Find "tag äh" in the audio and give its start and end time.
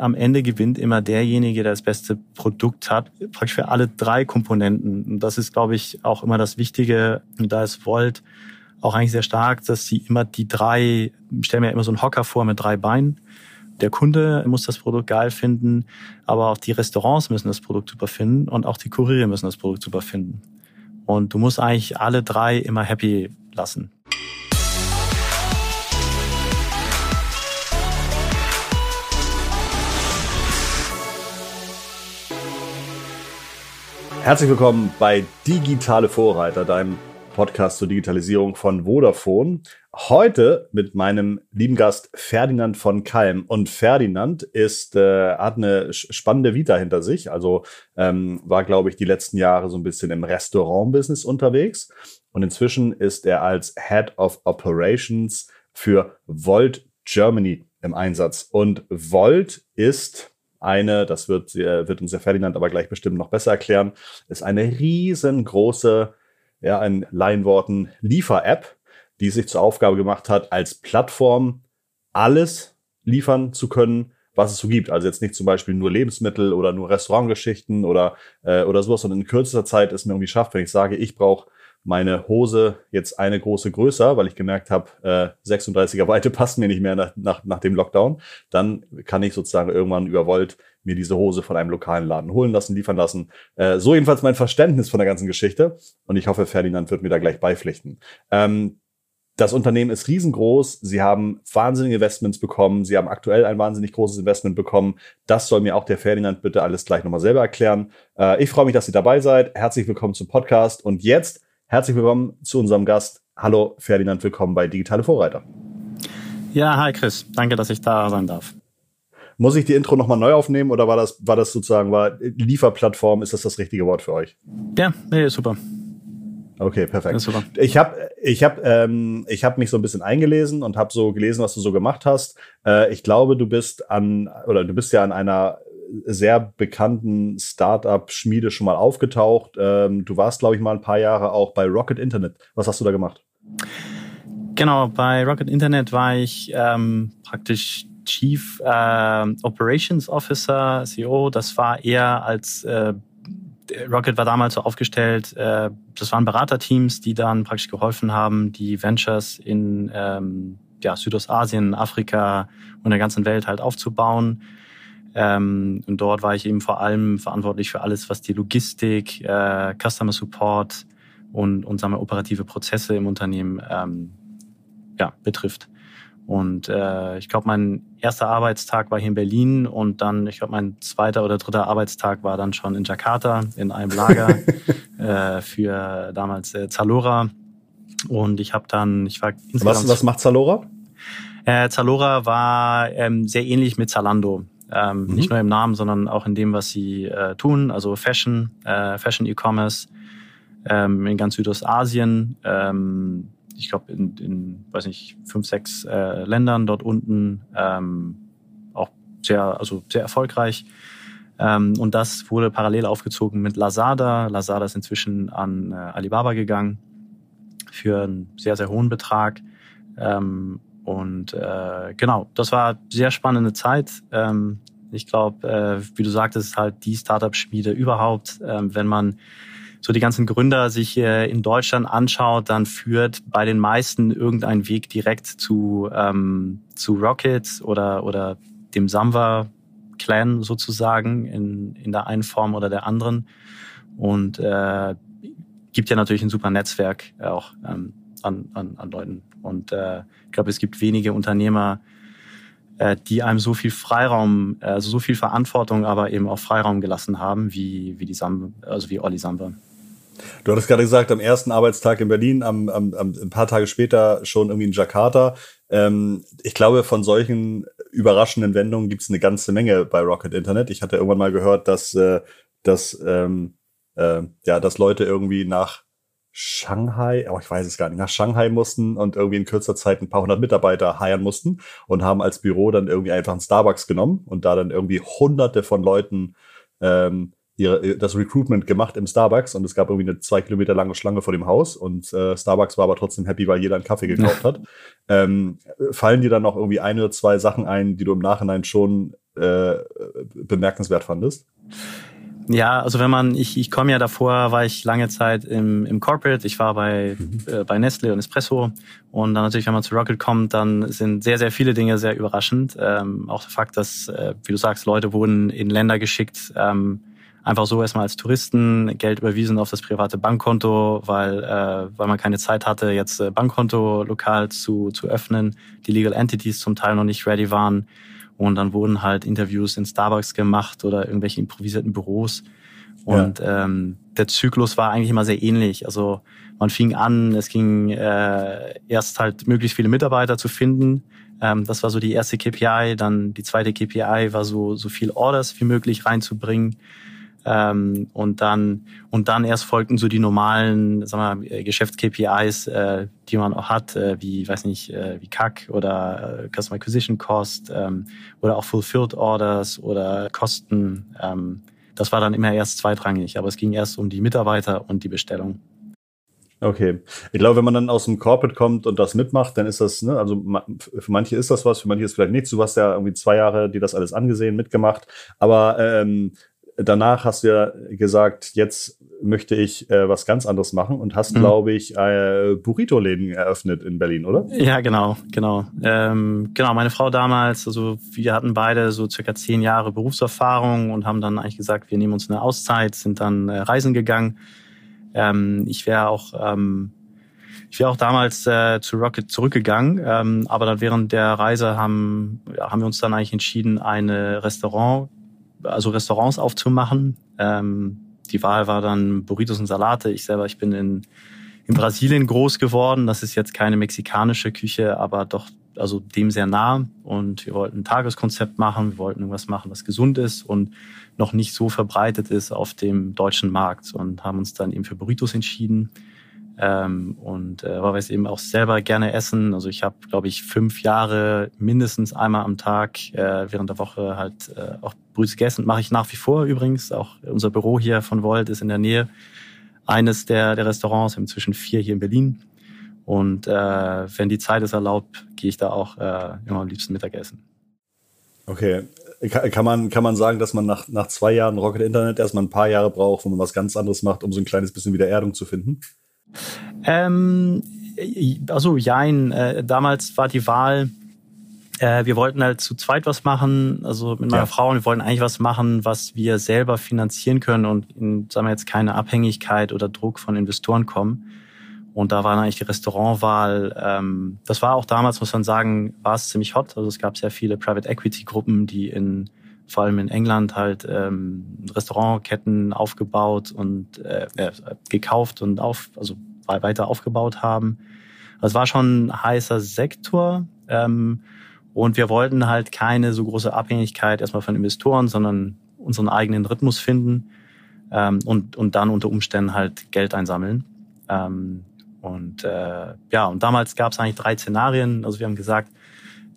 432.58-433.50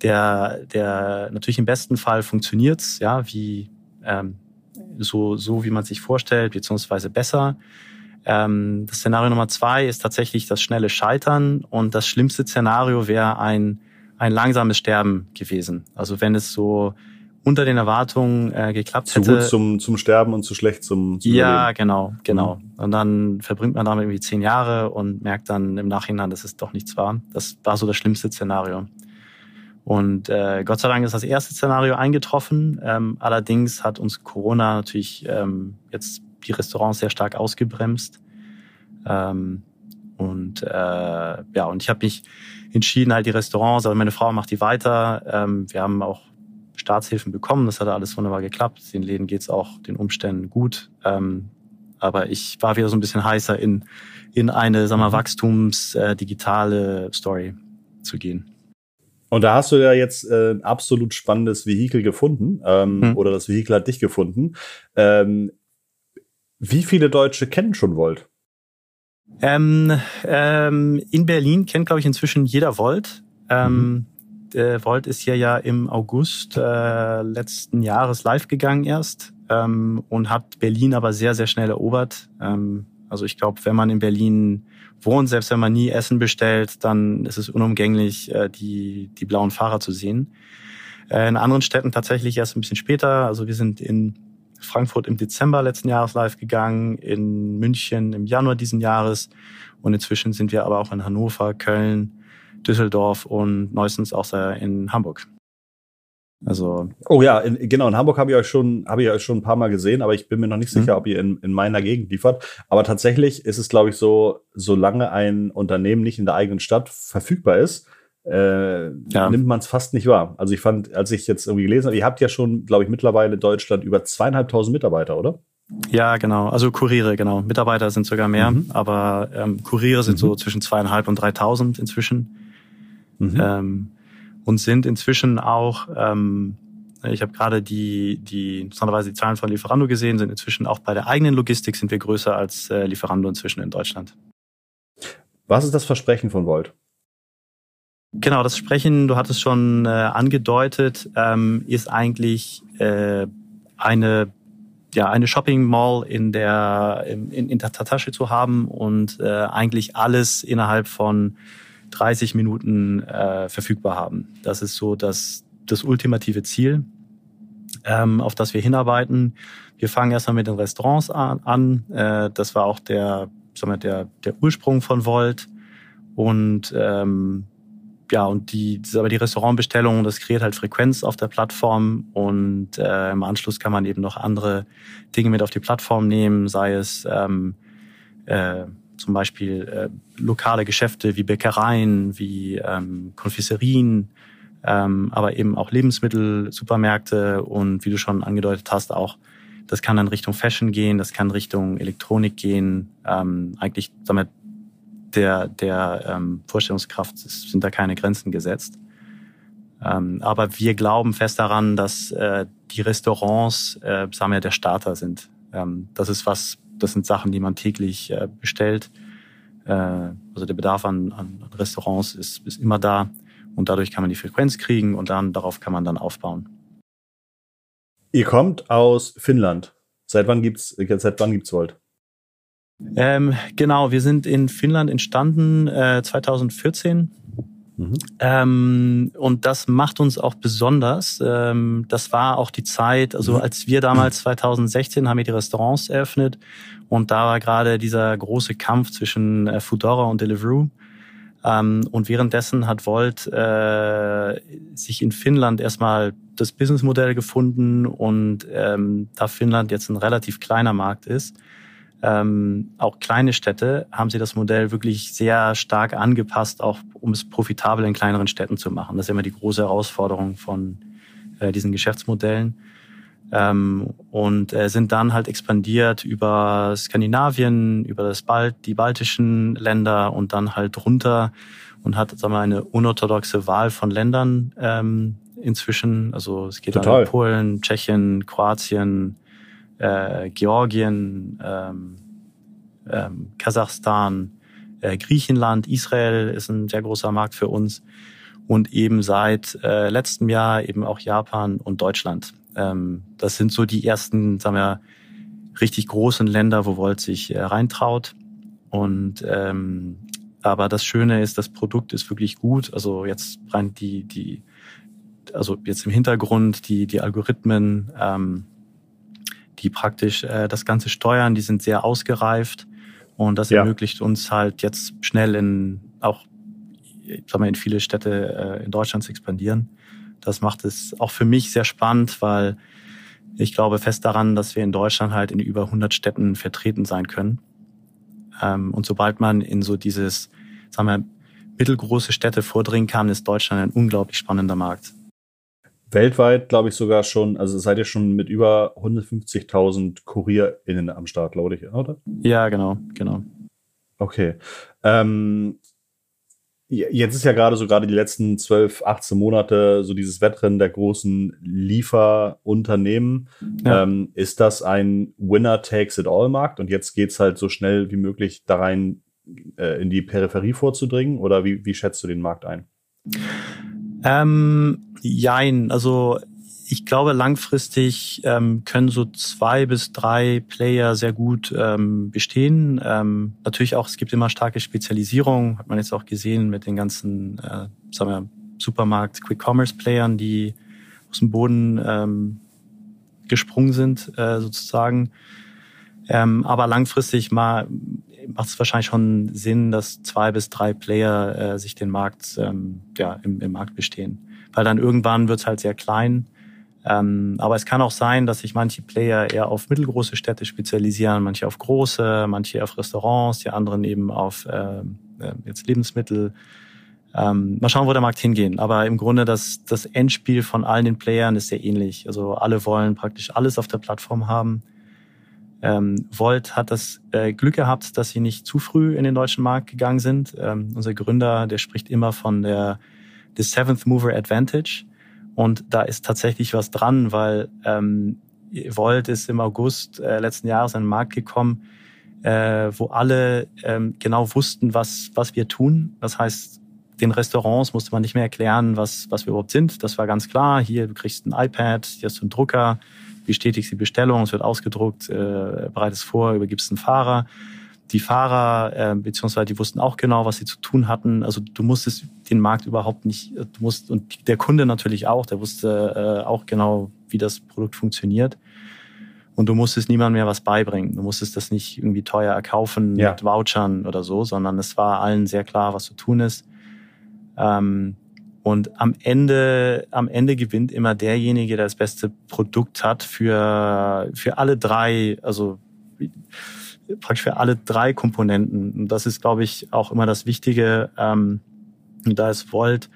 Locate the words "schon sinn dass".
398.88-400.02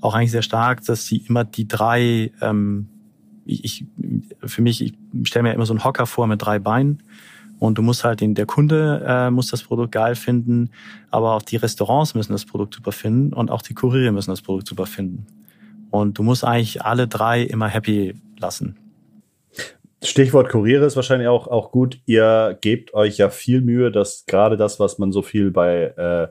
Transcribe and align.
auch 0.00 0.14
eigentlich 0.14 0.30
sehr 0.30 0.42
stark, 0.42 0.84
dass 0.84 1.06
sie 1.06 1.18
immer 1.28 1.44
die 1.44 1.68
drei, 1.68 2.32
ähm, 2.40 2.88
ich, 3.44 3.84
für 4.44 4.62
mich, 4.62 4.82
ich 4.82 4.94
stelle 5.24 5.44
mir 5.44 5.54
immer 5.54 5.66
so 5.66 5.74
einen 5.74 5.84
Hocker 5.84 6.06
vor 6.06 6.26
mit 6.26 6.42
drei 6.42 6.58
Beinen. 6.58 7.02
Und 7.58 7.78
du 7.78 7.82
musst 7.82 8.04
halt 8.04 8.20
den, 8.20 8.34
der 8.34 8.46
Kunde 8.46 9.02
äh, 9.06 9.30
muss 9.30 9.50
das 9.50 9.62
Produkt 9.62 9.92
geil 9.92 10.14
finden, 10.14 10.70
aber 11.10 11.34
auch 11.34 11.42
die 11.42 11.56
Restaurants 11.56 12.14
müssen 12.14 12.32
das 12.32 12.44
Produkt 12.44 12.74
super 12.74 12.92
finden 12.92 13.32
und 13.32 13.50
auch 13.50 13.62
die 13.62 13.74
Kuriere 13.74 14.12
müssen 14.12 14.30
das 14.30 14.42
Produkt 14.42 14.68
super 14.68 14.86
finden. 14.86 15.26
Und 15.90 16.18
du 16.18 16.22
musst 16.22 16.44
eigentlich 16.44 16.82
alle 16.82 17.08
drei 17.08 17.42
immer 17.42 17.68
happy 17.68 18.14
lassen. 18.38 18.76
Stichwort 20.02 20.50
Kuriere 20.50 20.84
ist 20.84 20.96
wahrscheinlich 20.96 21.28
auch, 21.28 21.48
auch 21.48 21.70
gut. 21.70 22.00
Ihr 22.04 22.58
gebt 22.60 22.92
euch 22.92 23.16
ja 23.16 23.30
viel 23.30 23.62
Mühe, 23.62 23.90
dass 23.90 24.26
gerade 24.26 24.56
das, 24.56 24.78
was 24.78 24.98
man 24.98 25.10
so 25.10 25.22
viel 25.22 25.50
bei, 25.50 25.94
äh, 25.96 26.28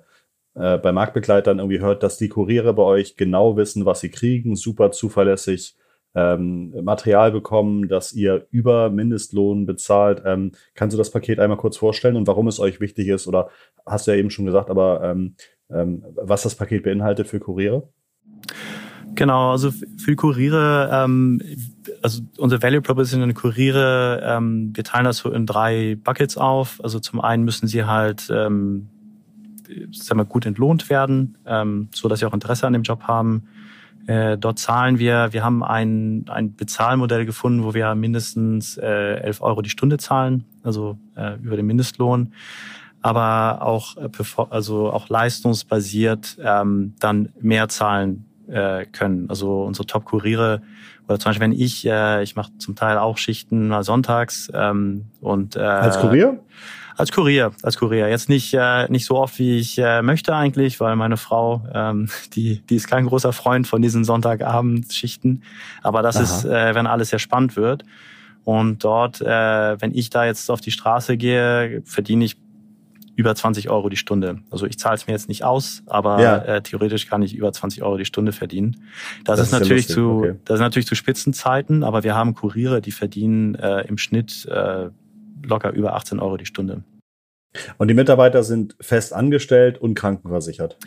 äh, 0.59 0.77
bei 0.77 0.91
Marktbegleitern 0.91 1.59
irgendwie 1.59 1.79
hört, 1.79 2.03
dass 2.03 2.17
die 2.17 2.29
Kuriere 2.29 2.73
bei 2.73 2.83
euch 2.83 3.17
genau 3.17 3.57
wissen, 3.57 3.85
was 3.85 4.01
sie 4.01 4.09
kriegen, 4.09 4.55
super 4.55 4.91
zuverlässig 4.91 5.75
ähm, 6.15 6.73
Material 6.83 7.31
bekommen, 7.31 7.87
das 7.87 8.13
ihr 8.13 8.47
über 8.51 8.89
Mindestlohn 8.89 9.65
bezahlt. 9.65 10.23
Ähm, 10.25 10.51
kannst 10.73 10.93
du 10.93 10.97
das 10.97 11.11
Paket 11.11 11.39
einmal 11.39 11.57
kurz 11.57 11.77
vorstellen 11.77 12.15
und 12.15 12.27
warum 12.27 12.47
es 12.47 12.59
euch 12.59 12.79
wichtig 12.79 13.07
ist? 13.09 13.27
Oder 13.27 13.49
hast 13.85 14.07
du 14.07 14.11
ja 14.11 14.17
eben 14.17 14.29
schon 14.29 14.45
gesagt, 14.45 14.69
aber 14.69 15.01
ähm, 15.03 15.35
ähm, 15.69 16.03
was 16.15 16.43
das 16.43 16.55
Paket 16.55 16.83
beinhaltet 16.83 17.27
für 17.27 17.39
Kuriere? 17.39 17.89
Genau, 19.13 19.51
also 19.51 19.71
für 19.71 20.15
Kuriere, 20.15 20.89
ähm, 20.91 21.41
also 22.01 22.21
unsere 22.37 22.61
Value 22.61 22.81
Proposition 22.81 23.21
in 23.21 23.33
Kuriere, 23.33 24.21
ähm, 24.25 24.71
wir 24.73 24.83
teilen 24.83 25.05
das 25.05 25.17
so 25.17 25.31
in 25.31 25.45
drei 25.45 25.97
Buckets 26.03 26.37
auf. 26.37 26.81
Also 26.83 26.99
zum 26.99 27.21
einen 27.21 27.43
müssen 27.43 27.67
sie 27.67 27.85
halt 27.85 28.29
ähm, 28.29 28.89
sagen 29.91 30.19
wir, 30.19 30.25
gut 30.25 30.45
entlohnt 30.45 30.89
werden, 30.89 31.37
ähm, 31.45 31.89
so 31.93 32.07
dass 32.07 32.19
sie 32.19 32.25
auch 32.25 32.33
Interesse 32.33 32.67
an 32.67 32.73
dem 32.73 32.83
Job 32.83 33.03
haben. 33.03 33.43
Äh, 34.07 34.37
dort 34.37 34.59
zahlen 34.59 34.99
wir, 34.99 35.33
wir 35.33 35.43
haben 35.43 35.63
ein, 35.63 36.25
ein 36.29 36.55
Bezahlmodell 36.55 37.25
gefunden, 37.25 37.63
wo 37.63 37.73
wir 37.73 37.95
mindestens 37.95 38.77
äh, 38.77 39.15
11 39.21 39.41
Euro 39.41 39.61
die 39.61 39.69
Stunde 39.69 39.97
zahlen, 39.97 40.45
also 40.63 40.97
äh, 41.15 41.37
über 41.41 41.55
den 41.55 41.65
Mindestlohn, 41.65 42.33
aber 43.01 43.63
auch, 43.63 43.97
äh, 43.97 44.09
also 44.49 44.91
auch 44.91 45.09
leistungsbasiert 45.09 46.37
ähm, 46.43 46.93
dann 46.99 47.29
mehr 47.39 47.67
zahlen 47.67 48.25
äh, 48.47 48.85
können. 48.85 49.29
Also 49.29 49.63
unsere 49.63 49.87
Top-Kuriere, 49.87 50.61
oder 51.07 51.19
zum 51.19 51.29
Beispiel 51.29 51.41
wenn 51.41 51.51
ich, 51.51 51.85
äh, 51.87 52.21
ich 52.21 52.35
mache 52.35 52.51
zum 52.59 52.75
Teil 52.75 52.97
auch 52.99 53.17
Schichten 53.17 53.69
mal 53.69 53.83
sonntags 53.83 54.51
ähm, 54.53 55.05
und 55.19 55.55
äh, 55.55 55.59
als 55.59 55.99
Kurier? 55.99 56.39
Als 56.97 57.11
Kurier, 57.11 57.51
als 57.61 57.77
Kurier. 57.77 58.07
Jetzt 58.07 58.29
nicht 58.29 58.53
äh, 58.53 58.87
nicht 58.89 59.05
so 59.05 59.17
oft 59.17 59.37
wie 59.39 59.57
ich 59.57 59.77
äh, 59.77 60.01
möchte 60.01 60.35
eigentlich, 60.35 60.79
weil 60.79 60.95
meine 60.95 61.17
Frau, 61.17 61.63
ähm, 61.73 62.09
die 62.35 62.61
die 62.69 62.75
ist 62.75 62.87
kein 62.87 63.05
großer 63.05 63.33
Freund 63.33 63.67
von 63.67 63.81
diesen 63.81 64.03
Sonntagabendschichten. 64.03 65.43
Aber 65.83 66.01
das 66.01 66.17
Aha. 66.17 66.23
ist, 66.23 66.45
äh, 66.45 66.75
wenn 66.75 66.87
alles 66.87 67.09
sehr 67.09 67.19
spannend 67.19 67.55
wird. 67.55 67.83
Und 68.43 68.83
dort, 68.83 69.21
äh, 69.21 69.81
wenn 69.81 69.93
ich 69.93 70.11
da 70.11 70.25
jetzt 70.25 70.51
auf 70.51 70.61
die 70.61 70.71
Straße 70.71 71.17
gehe, 71.17 71.81
verdiene 71.83 72.25
ich 72.25 72.37
über 73.15 73.33
20 73.33 73.69
Euro 73.69 73.89
die 73.89 73.97
Stunde. 73.97 74.39
Also 74.51 74.65
ich 74.65 74.77
zahle 74.77 74.95
es 74.95 75.07
mir 75.07 75.13
jetzt 75.13 75.29
nicht 75.29 75.43
aus, 75.43 75.83
aber 75.85 76.21
ja. 76.21 76.37
äh, 76.37 76.61
theoretisch 76.61 77.07
kann 77.07 77.21
ich 77.21 77.33
über 77.33 77.51
20 77.51 77.81
Euro 77.81 77.97
die 77.97 78.05
Stunde 78.05 78.33
verdienen. 78.33 78.83
Das, 79.23 79.39
das 79.39 79.47
ist, 79.47 79.53
natürlich 79.53 79.87
zu, 79.87 80.17
okay. 80.17 80.35
das 80.45 80.55
ist 80.55 80.61
natürlich 80.61 80.87
zu 80.87 80.95
Spitzenzeiten, 80.95 81.83
aber 81.83 82.03
wir 82.03 82.13
haben 82.13 82.33
Kuriere, 82.35 82.81
die 82.81 82.91
verdienen 82.91 83.55
äh, 83.55 83.87
im 83.87 83.97
Schnitt 83.97 84.45
äh, 84.45 84.89
locker 85.45 85.71
über 85.71 85.95
18 85.95 86.19
Euro 86.19 86.37
die 86.37 86.45
Stunde. 86.45 86.83
Und 87.77 87.87
die 87.87 87.93
Mitarbeiter 87.93 88.43
sind 88.43 88.75
fest 88.81 89.13
angestellt 89.13 89.77
und 89.77 89.93
krankenversichert. 89.95 90.77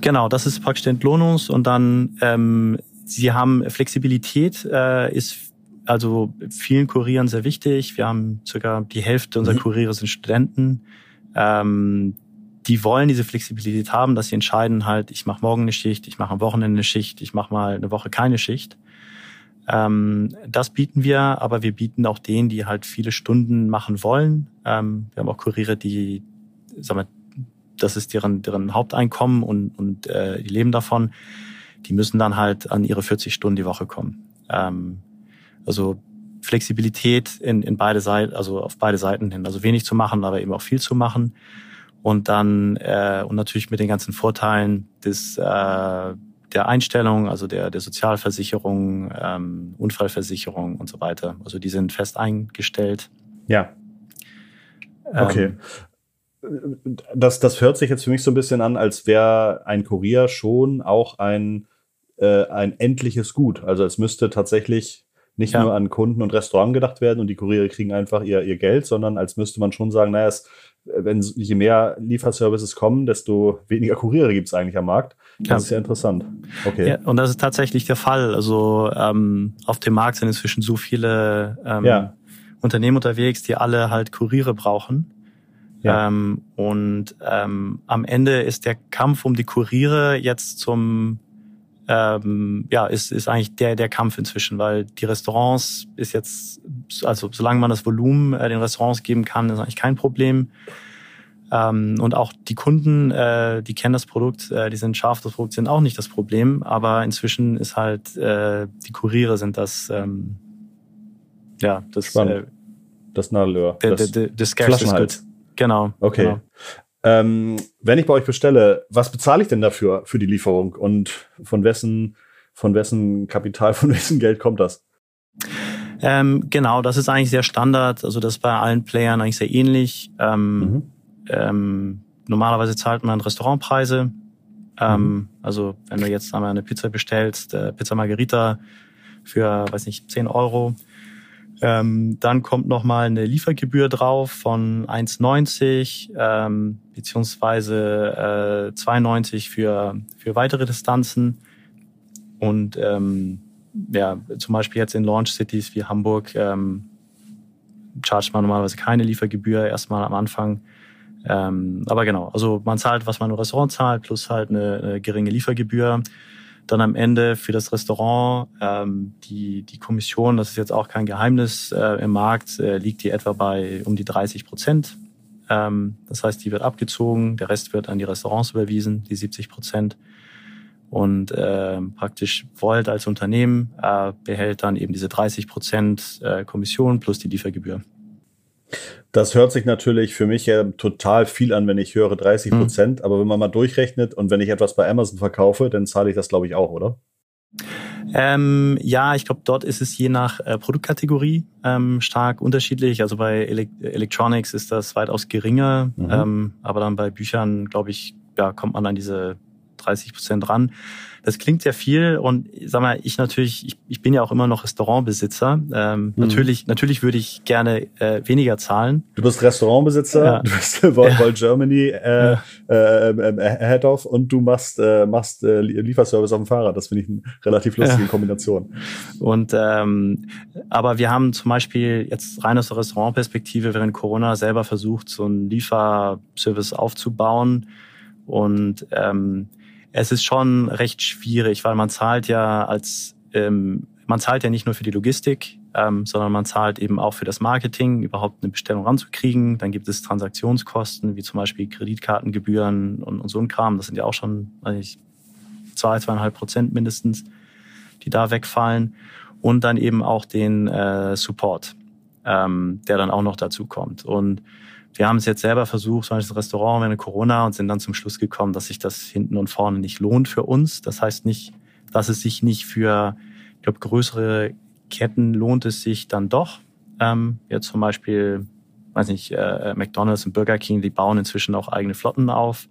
Genau, 0.00 0.28
das 0.28 0.46
ist 0.46 0.60
praktisch 0.62 0.86
Entlohnungs 0.86 1.50
und 1.50 1.66
dann 1.66 2.16
ähm, 2.20 2.78
sie 3.04 3.32
haben 3.32 3.68
Flexibilität, 3.68 4.64
äh, 4.64 5.12
ist 5.14 5.52
also 5.86 6.32
vielen 6.50 6.86
Kurieren 6.86 7.28
sehr 7.28 7.44
wichtig. 7.44 7.96
Wir 7.96 8.06
haben 8.06 8.40
circa 8.46 8.82
die 8.82 9.02
Hälfte 9.02 9.38
unserer 9.38 9.56
mhm. 9.56 9.60
Kuriere 9.60 9.92
sind 9.92 10.06
Studenten. 10.06 10.86
Ähm, 11.34 12.14
die 12.66 12.82
wollen 12.82 13.08
diese 13.08 13.24
Flexibilität 13.24 13.92
haben, 13.92 14.14
dass 14.14 14.28
sie 14.28 14.34
entscheiden 14.34 14.86
halt, 14.86 15.10
ich 15.10 15.26
mache 15.26 15.40
morgen 15.42 15.62
eine 15.62 15.72
Schicht, 15.72 16.06
ich 16.06 16.18
mache 16.18 16.32
am 16.32 16.40
Wochenende 16.40 16.76
eine 16.76 16.84
Schicht, 16.84 17.20
ich 17.20 17.34
mache 17.34 17.52
mal 17.52 17.74
eine 17.74 17.90
Woche 17.90 18.08
keine 18.08 18.38
Schicht. 18.38 18.78
Ähm, 19.68 20.36
das 20.46 20.70
bieten 20.70 21.04
wir, 21.04 21.20
aber 21.20 21.62
wir 21.62 21.72
bieten 21.72 22.06
auch 22.06 22.18
denen, 22.18 22.48
die 22.48 22.66
halt 22.66 22.84
viele 22.84 23.12
Stunden 23.12 23.68
machen 23.68 24.02
wollen. 24.02 24.48
Ähm, 24.64 25.06
wir 25.14 25.20
haben 25.20 25.28
auch 25.28 25.38
Kuriere, 25.38 25.76
die, 25.76 26.22
sagen 26.78 27.00
wir, 27.00 27.08
das 27.78 27.96
ist 27.96 28.14
deren, 28.14 28.42
deren 28.42 28.74
Haupteinkommen 28.74 29.42
und, 29.42 29.78
und 29.78 30.06
äh, 30.06 30.42
die 30.42 30.48
leben 30.48 30.72
davon. 30.72 31.12
Die 31.86 31.92
müssen 31.92 32.18
dann 32.18 32.36
halt 32.36 32.70
an 32.70 32.84
ihre 32.84 33.02
40 33.02 33.32
Stunden 33.32 33.56
die 33.56 33.64
Woche 33.64 33.86
kommen. 33.86 34.28
Ähm, 34.48 34.98
also 35.66 35.98
Flexibilität 36.42 37.38
in, 37.40 37.62
in 37.62 37.76
beide 37.76 38.00
Seiten, 38.00 38.34
also 38.34 38.60
auf 38.60 38.76
beide 38.76 38.98
Seiten 38.98 39.30
hin. 39.30 39.46
Also 39.46 39.62
wenig 39.62 39.84
zu 39.84 39.94
machen, 39.94 40.24
aber 40.24 40.40
eben 40.40 40.52
auch 40.52 40.62
viel 40.62 40.80
zu 40.80 40.94
machen. 40.94 41.34
Und 42.02 42.28
dann 42.28 42.76
äh, 42.76 43.24
und 43.26 43.34
natürlich 43.34 43.70
mit 43.70 43.80
den 43.80 43.88
ganzen 43.88 44.12
Vorteilen 44.12 44.88
des 45.02 45.38
äh, 45.38 46.14
der 46.54 46.68
Einstellung, 46.68 47.28
also 47.28 47.46
der, 47.46 47.70
der 47.70 47.80
Sozialversicherung, 47.80 49.12
ähm, 49.20 49.74
Unfallversicherung 49.78 50.76
und 50.76 50.88
so 50.88 51.00
weiter. 51.00 51.36
Also 51.44 51.58
die 51.58 51.68
sind 51.68 51.92
fest 51.92 52.16
eingestellt. 52.16 53.10
Ja. 53.48 53.72
Okay. 55.12 55.54
Ähm, 56.42 56.78
das, 57.14 57.40
das 57.40 57.60
hört 57.60 57.76
sich 57.78 57.90
jetzt 57.90 58.04
für 58.04 58.10
mich 58.10 58.22
so 58.22 58.30
ein 58.30 58.34
bisschen 58.34 58.60
an, 58.60 58.76
als 58.76 59.06
wäre 59.06 59.66
ein 59.66 59.84
Kurier 59.84 60.28
schon 60.28 60.82
auch 60.82 61.18
ein, 61.18 61.66
äh, 62.16 62.44
ein 62.46 62.78
endliches 62.78 63.34
Gut. 63.34 63.64
Also 63.64 63.84
es 63.84 63.98
müsste 63.98 64.30
tatsächlich 64.30 65.04
nicht 65.36 65.54
ja. 65.54 65.62
nur 65.62 65.74
an 65.74 65.90
Kunden 65.90 66.22
und 66.22 66.32
Restaurant 66.32 66.74
gedacht 66.74 67.00
werden 67.00 67.20
und 67.20 67.26
die 67.26 67.34
Kuriere 67.34 67.68
kriegen 67.68 67.92
einfach 67.92 68.22
ihr, 68.22 68.42
ihr 68.42 68.56
Geld, 68.56 68.86
sondern 68.86 69.18
als 69.18 69.36
müsste 69.36 69.60
man 69.60 69.72
schon 69.72 69.90
sagen, 69.90 70.12
naja, 70.12 70.28
es, 70.28 70.48
wenn 70.84 71.20
je 71.20 71.54
mehr 71.54 71.96
Lieferservices 71.98 72.76
kommen, 72.76 73.06
desto 73.06 73.60
weniger 73.68 73.96
Kuriere 73.96 74.32
gibt 74.32 74.48
es 74.48 74.54
eigentlich 74.54 74.76
am 74.76 74.86
Markt. 74.86 75.16
Das 75.38 75.48
ja. 75.48 75.56
ist 75.56 75.70
ja 75.70 75.78
interessant. 75.78 76.24
Okay. 76.64 76.88
Ja, 76.88 76.98
und 77.04 77.16
das 77.16 77.30
ist 77.30 77.40
tatsächlich 77.40 77.84
der 77.86 77.96
Fall. 77.96 78.34
Also 78.34 78.90
ähm, 78.94 79.54
auf 79.66 79.80
dem 79.80 79.94
Markt 79.94 80.18
sind 80.18 80.28
inzwischen 80.28 80.62
so 80.62 80.76
viele 80.76 81.58
ähm, 81.64 81.84
ja. 81.84 82.14
Unternehmen 82.60 82.96
unterwegs, 82.96 83.42
die 83.42 83.56
alle 83.56 83.90
halt 83.90 84.12
Kuriere 84.12 84.54
brauchen. 84.54 85.10
Ja. 85.82 86.06
Ähm, 86.06 86.42
und 86.56 87.14
ähm, 87.20 87.80
am 87.86 88.04
Ende 88.04 88.42
ist 88.42 88.64
der 88.64 88.76
Kampf 88.90 89.24
um 89.24 89.34
die 89.34 89.44
Kuriere 89.44 90.16
jetzt 90.16 90.58
zum 90.58 91.18
ähm, 91.88 92.66
ja, 92.70 92.86
ist, 92.86 93.12
ist 93.12 93.28
eigentlich 93.28 93.56
der, 93.56 93.76
der 93.76 93.88
Kampf 93.88 94.18
inzwischen, 94.18 94.58
weil 94.58 94.84
die 94.84 95.04
Restaurants 95.04 95.86
ist 95.96 96.12
jetzt, 96.12 96.60
also 97.04 97.28
solange 97.30 97.60
man 97.60 97.70
das 97.70 97.84
Volumen 97.84 98.32
äh, 98.32 98.48
den 98.48 98.58
Restaurants 98.58 99.02
geben 99.02 99.24
kann, 99.24 99.50
ist 99.50 99.58
eigentlich 99.58 99.76
kein 99.76 99.94
Problem. 99.94 100.50
Ähm, 101.52 101.96
und 102.00 102.14
auch 102.14 102.32
die 102.48 102.54
Kunden, 102.54 103.10
äh, 103.10 103.62
die 103.62 103.74
kennen 103.74 103.92
das 103.92 104.06
Produkt, 104.06 104.50
äh, 104.50 104.70
die 104.70 104.76
sind 104.76 104.96
scharf, 104.96 105.20
das 105.20 105.32
Produkt 105.32 105.52
sind 105.52 105.68
auch 105.68 105.80
nicht 105.80 105.98
das 105.98 106.08
Problem, 106.08 106.62
aber 106.62 107.04
inzwischen 107.04 107.58
ist 107.58 107.76
halt, 107.76 108.16
äh, 108.16 108.66
die 108.86 108.92
Kuriere 108.92 109.36
sind 109.36 109.58
das, 109.58 109.90
ähm, 109.90 110.36
ja, 111.60 111.84
das, 111.92 112.14
äh, 112.16 112.44
das 113.12 113.30
Nadelöhr. 113.30 113.76
Das, 113.80 114.10
der, 114.10 114.26
der, 114.28 114.28
der 114.28 114.46
Genau. 115.56 115.92
Okay. 116.00 116.24
Genau. 116.24 116.40
Ähm, 117.04 117.56
wenn 117.82 117.98
ich 117.98 118.06
bei 118.06 118.14
euch 118.14 118.24
bestelle, 118.24 118.86
was 118.88 119.12
bezahle 119.12 119.42
ich 119.42 119.48
denn 119.48 119.60
dafür 119.60 120.02
für 120.06 120.18
die 120.18 120.26
Lieferung 120.26 120.72
und 120.72 121.28
von 121.42 121.62
wessen, 121.62 122.16
von 122.54 122.74
wessen 122.74 123.28
Kapital, 123.28 123.74
von 123.74 123.90
wessen 123.90 124.18
Geld 124.18 124.38
kommt 124.38 124.58
das? 124.58 124.82
Ähm, 126.00 126.48
genau, 126.48 126.80
das 126.80 126.96
ist 126.96 127.08
eigentlich 127.08 127.30
sehr 127.30 127.42
Standard. 127.42 128.04
Also 128.04 128.20
das 128.20 128.34
ist 128.34 128.40
bei 128.40 128.52
allen 128.52 128.84
Playern 128.84 129.20
eigentlich 129.20 129.36
sehr 129.36 129.52
ähnlich. 129.52 130.10
Ähm, 130.18 130.58
mhm. 130.58 130.82
ähm, 131.28 132.00
normalerweise 132.26 132.74
zahlt 132.74 133.04
man 133.04 133.20
Restaurantpreise. 133.20 134.10
Ähm, 134.80 135.14
mhm. 135.14 135.28
Also 135.42 135.76
wenn 135.88 136.00
du 136.00 136.08
jetzt 136.08 136.34
einmal 136.34 136.50
eine 136.50 136.62
Pizza 136.62 136.88
bestellst, 136.88 137.52
äh, 137.52 137.72
Pizza 137.72 137.94
Margherita 137.94 138.58
für, 139.24 139.66
weiß 139.70 139.86
nicht, 139.86 140.10
10 140.10 140.26
Euro, 140.26 140.74
ähm, 141.62 142.18
dann 142.20 142.42
kommt 142.42 142.66
nochmal 142.66 143.06
eine 143.06 143.24
Liefergebühr 143.24 143.88
drauf 143.88 144.30
von 144.30 144.86
1,90 144.86 146.10
ähm, 146.18 146.80
beziehungsweise 146.94 148.72
äh, 148.76 148.80
2,90 148.80 149.50
für, 149.50 149.96
für 150.18 150.34
weitere 150.34 150.66
Distanzen. 150.66 151.38
Und 152.40 152.76
ähm, 152.76 153.40
ja, 153.92 154.18
zum 154.38 154.52
Beispiel 154.52 154.80
jetzt 154.80 154.94
in 154.94 155.04
Launch 155.04 155.32
Cities 155.32 155.74
wie 155.74 155.84
Hamburg 155.84 156.34
ähm, 156.34 156.90
chargt 158.04 158.32
man 158.32 158.42
normalerweise 158.42 158.76
keine 158.76 159.04
Liefergebühr 159.04 159.66
erstmal 159.66 160.04
am 160.04 160.14
Anfang. 160.14 160.60
Ähm, 161.26 161.84
aber 161.86 162.04
genau, 162.04 162.28
also 162.28 162.60
man 162.64 162.78
zahlt, 162.78 163.06
was 163.06 163.20
man 163.20 163.30
im 163.30 163.36
Restaurant 163.36 163.72
zahlt, 163.72 164.02
plus 164.02 164.28
halt 164.28 164.50
eine, 164.50 164.80
eine 164.82 165.00
geringe 165.00 165.30
Liefergebühr. 165.30 166.02
Dann 166.66 166.80
am 166.80 166.94
Ende 166.94 167.36
für 167.36 167.52
das 167.52 167.72
Restaurant 167.72 168.48
ähm, 168.60 169.14
die, 169.24 169.62
die 169.62 169.78
Kommission, 169.78 170.36
das 170.36 170.50
ist 170.50 170.56
jetzt 170.56 170.72
auch 170.72 170.88
kein 170.88 171.06
Geheimnis 171.06 171.72
äh, 171.72 172.02
im 172.02 172.10
Markt, 172.10 172.58
äh, 172.58 172.78
liegt 172.78 173.02
die 173.02 173.10
etwa 173.10 173.32
bei 173.32 173.82
um 173.84 173.96
die 173.96 174.04
30 174.04 174.44
Prozent. 174.44 174.96
Ähm, 175.50 175.96
das 176.08 176.24
heißt, 176.24 176.44
die 176.44 176.52
wird 176.52 176.62
abgezogen, 176.62 177.36
der 177.36 177.48
Rest 177.48 177.72
wird 177.72 177.88
an 177.88 177.98
die 177.98 178.04
Restaurants 178.04 178.50
überwiesen, 178.52 179.04
die 179.04 179.16
70 179.16 179.48
Prozent. 179.48 179.96
Und 180.90 181.32
äh, 181.32 181.80
praktisch 181.96 182.46
Volt 182.54 182.88
als 182.88 183.06
Unternehmen 183.06 183.74
äh, 183.82 184.12
behält 184.22 184.62
dann 184.62 184.76
eben 184.76 184.92
diese 184.92 185.08
30 185.08 185.48
Prozent 185.48 186.20
äh, 186.22 186.44
Kommission 186.44 187.00
plus 187.00 187.18
die 187.18 187.28
Liefergebühr. 187.28 187.82
Das 189.14 189.36
hört 189.36 189.52
sich 189.52 189.64
natürlich 189.64 190.12
für 190.12 190.26
mich 190.26 190.44
ja 190.46 190.64
total 190.64 191.24
viel 191.24 191.54
an, 191.54 191.68
wenn 191.68 191.78
ich 191.78 191.94
höre 191.94 192.16
30 192.16 192.50
Prozent. 192.50 192.98
Mhm. 192.98 193.04
Aber 193.04 193.20
wenn 193.20 193.28
man 193.28 193.38
mal 193.38 193.46
durchrechnet 193.46 194.12
und 194.12 194.28
wenn 194.32 194.40
ich 194.40 194.48
etwas 194.48 194.74
bei 194.74 194.90
Amazon 194.90 195.18
verkaufe, 195.18 195.70
dann 195.70 195.86
zahle 195.86 196.10
ich 196.10 196.16
das, 196.16 196.28
glaube 196.28 196.48
ich, 196.48 196.56
auch, 196.56 196.70
oder? 196.70 196.98
Ähm, 198.12 198.76
ja, 198.82 199.14
ich 199.14 199.24
glaube, 199.24 199.42
dort 199.44 199.62
ist 199.62 199.80
es 199.80 199.96
je 199.96 200.08
nach 200.08 200.40
äh, 200.40 200.58
Produktkategorie 200.58 201.46
ähm, 201.62 202.00
stark 202.00 202.40
unterschiedlich. 202.40 203.02
Also 203.02 203.16
bei 203.16 203.46
Ele 203.46 203.68
Electronics 203.80 204.52
ist 204.52 204.72
das 204.72 204.96
weitaus 204.96 205.28
geringer, 205.28 205.92
mhm. 205.94 206.10
ähm, 206.10 206.54
aber 206.62 206.80
dann 206.80 206.96
bei 206.96 207.10
Büchern, 207.10 207.66
glaube 207.66 207.90
ich, 207.90 208.16
ja, 208.36 208.52
kommt 208.52 208.74
man 208.74 208.84
an 208.84 208.96
diese 208.96 209.36
30 209.84 210.12
Prozent 210.12 210.48
ran. 210.48 210.72
Das 211.24 211.38
klingt 211.38 211.62
sehr 211.62 211.72
viel 211.72 212.18
und 212.18 212.50
sag 212.66 212.82
mal, 212.82 212.98
ich 213.02 213.16
natürlich, 213.16 213.66
ich, 213.66 213.78
ich 213.88 214.02
bin 214.02 214.12
ja 214.12 214.22
auch 214.22 214.30
immer 214.30 214.46
noch 214.46 214.62
Restaurantbesitzer. 214.62 215.58
Ähm, 215.72 216.04
mhm. 216.04 216.12
Natürlich, 216.16 216.66
natürlich 216.66 217.02
würde 217.02 217.16
ich 217.16 217.44
gerne 217.46 217.86
äh, 217.98 218.20
weniger 218.26 218.58
zahlen. 218.58 219.04
Du 219.14 219.22
bist 219.22 219.42
Restaurantbesitzer, 219.42 220.24
ja. 220.24 220.42
du 220.42 220.50
bist 220.50 220.82
Volt 220.96 221.18
ja. 221.18 221.30
Germany 221.30 221.88
äh, 221.88 222.32
ja. 222.32 222.42
äh, 222.68 223.10
äh, 223.10 223.58
Head 223.58 223.86
of 223.86 224.04
und 224.04 224.28
du 224.28 224.42
machst 224.42 224.78
äh, 224.78 225.06
machst 225.06 225.42
äh, 225.44 225.62
Lieferservice 225.62 226.32
auf 226.32 226.42
dem 226.42 226.46
Fahrrad. 226.46 226.76
Das 226.76 226.88
finde 226.88 227.04
ich 227.04 227.08
eine 227.08 227.22
relativ 227.42 227.78
lustige 227.78 228.06
Kombination. 228.06 228.74
Und 229.18 229.54
ähm, 229.54 230.26
aber 230.68 230.98
wir 230.98 231.10
haben 231.10 231.32
zum 231.32 231.48
Beispiel 231.48 232.06
jetzt 232.10 232.44
rein 232.44 232.58
aus 232.58 232.68
der 232.68 232.76
Restaurantperspektive 232.76 233.72
während 233.72 233.94
Corona 233.94 234.36
selber 234.36 234.62
versucht, 234.62 235.08
so 235.08 235.24
einen 235.24 235.48
Lieferservice 235.48 236.74
aufzubauen 236.74 237.66
und 238.26 238.86
ähm, 238.90 239.48
es 239.96 240.10
ist 240.10 240.24
schon 240.24 240.68
recht 240.68 241.00
schwierig, 241.02 241.62
weil 241.64 241.76
man 241.76 241.88
zahlt 241.88 242.26
ja 242.26 242.64
als 242.64 243.14
ähm, 243.32 243.86
man 244.06 244.18
zahlt 244.18 244.42
ja 244.42 244.50
nicht 244.50 244.66
nur 244.66 244.74
für 244.74 244.82
die 244.82 244.90
Logistik, 244.90 245.56
ähm, 245.72 246.04
sondern 246.04 246.32
man 246.32 246.44
zahlt 246.44 246.80
eben 246.80 246.98
auch 246.98 247.14
für 247.14 247.24
das 247.24 247.40
Marketing, 247.40 248.02
überhaupt 248.02 248.42
eine 248.42 248.50
Bestellung 248.50 248.84
ranzukriegen. 248.84 249.56
Dann 249.56 249.70
gibt 249.70 249.88
es 249.88 250.02
Transaktionskosten, 250.02 251.14
wie 251.14 251.22
zum 251.22 251.38
Beispiel 251.38 251.68
Kreditkartengebühren 251.68 253.02
und, 253.02 253.20
und 253.20 253.28
so 253.28 253.38
ein 253.38 253.48
Kram. 253.48 253.76
Das 253.76 253.86
sind 253.86 253.94
ja 253.96 254.04
auch 254.04 254.12
schon 254.12 254.50
weiß 254.62 254.76
ich, 254.78 254.98
zwei, 255.76 255.98
zweieinhalb 256.00 256.34
Prozent 256.34 256.74
mindestens, 256.74 257.24
die 258.02 258.10
da 258.10 258.30
wegfallen. 258.32 258.96
Und 259.40 259.62
dann 259.62 259.76
eben 259.76 260.02
auch 260.02 260.24
den 260.24 260.66
äh, 260.66 261.16
Support, 261.16 261.76
ähm, 262.24 262.80
der 262.88 262.98
dann 262.98 263.10
auch 263.10 263.22
noch 263.22 263.36
dazu 263.36 263.66
kommt. 263.66 264.04
Und 264.04 264.42
wir 264.94 265.08
haben 265.08 265.16
es 265.16 265.24
jetzt 265.24 265.40
selber 265.40 265.66
versucht, 265.66 266.06
so 266.06 266.14
ein 266.14 266.20
Restaurant 266.20 266.82
während 266.82 266.98
Corona 266.98 267.44
und 267.44 267.54
sind 267.54 267.66
dann 267.66 267.80
zum 267.80 267.94
Schluss 267.94 268.20
gekommen, 268.20 268.52
dass 268.52 268.66
sich 268.66 268.78
das 268.78 269.02
hinten 269.02 269.36
und 269.36 269.50
vorne 269.50 269.80
nicht 269.80 269.98
lohnt 269.98 270.28
für 270.28 270.44
uns. 270.44 270.82
Das 270.82 271.02
heißt 271.02 271.26
nicht, 271.26 271.52
dass 271.92 272.08
es 272.08 272.20
sich 272.20 272.44
nicht 272.44 272.64
für, 272.64 273.16
ich 273.56 273.62
glaube, 273.62 273.80
größere 273.80 274.52
Ketten 274.90 275.34
lohnt 275.34 275.64
es 275.64 275.82
sich 275.82 276.06
dann 276.06 276.28
doch. 276.28 276.60
Ähm, 277.00 277.40
jetzt 277.48 277.66
zum 277.66 277.80
Beispiel, 277.80 278.46
weiß 278.92 279.08
nicht, 279.08 279.32
äh, 279.32 279.74
McDonald's 279.74 280.26
und 280.26 280.32
Burger 280.32 280.58
King, 280.58 280.80
die 280.80 280.90
bauen 280.90 281.18
inzwischen 281.18 281.56
auch 281.56 281.66
eigene 281.66 281.94
Flotten 281.94 282.30
auf. 282.30 282.68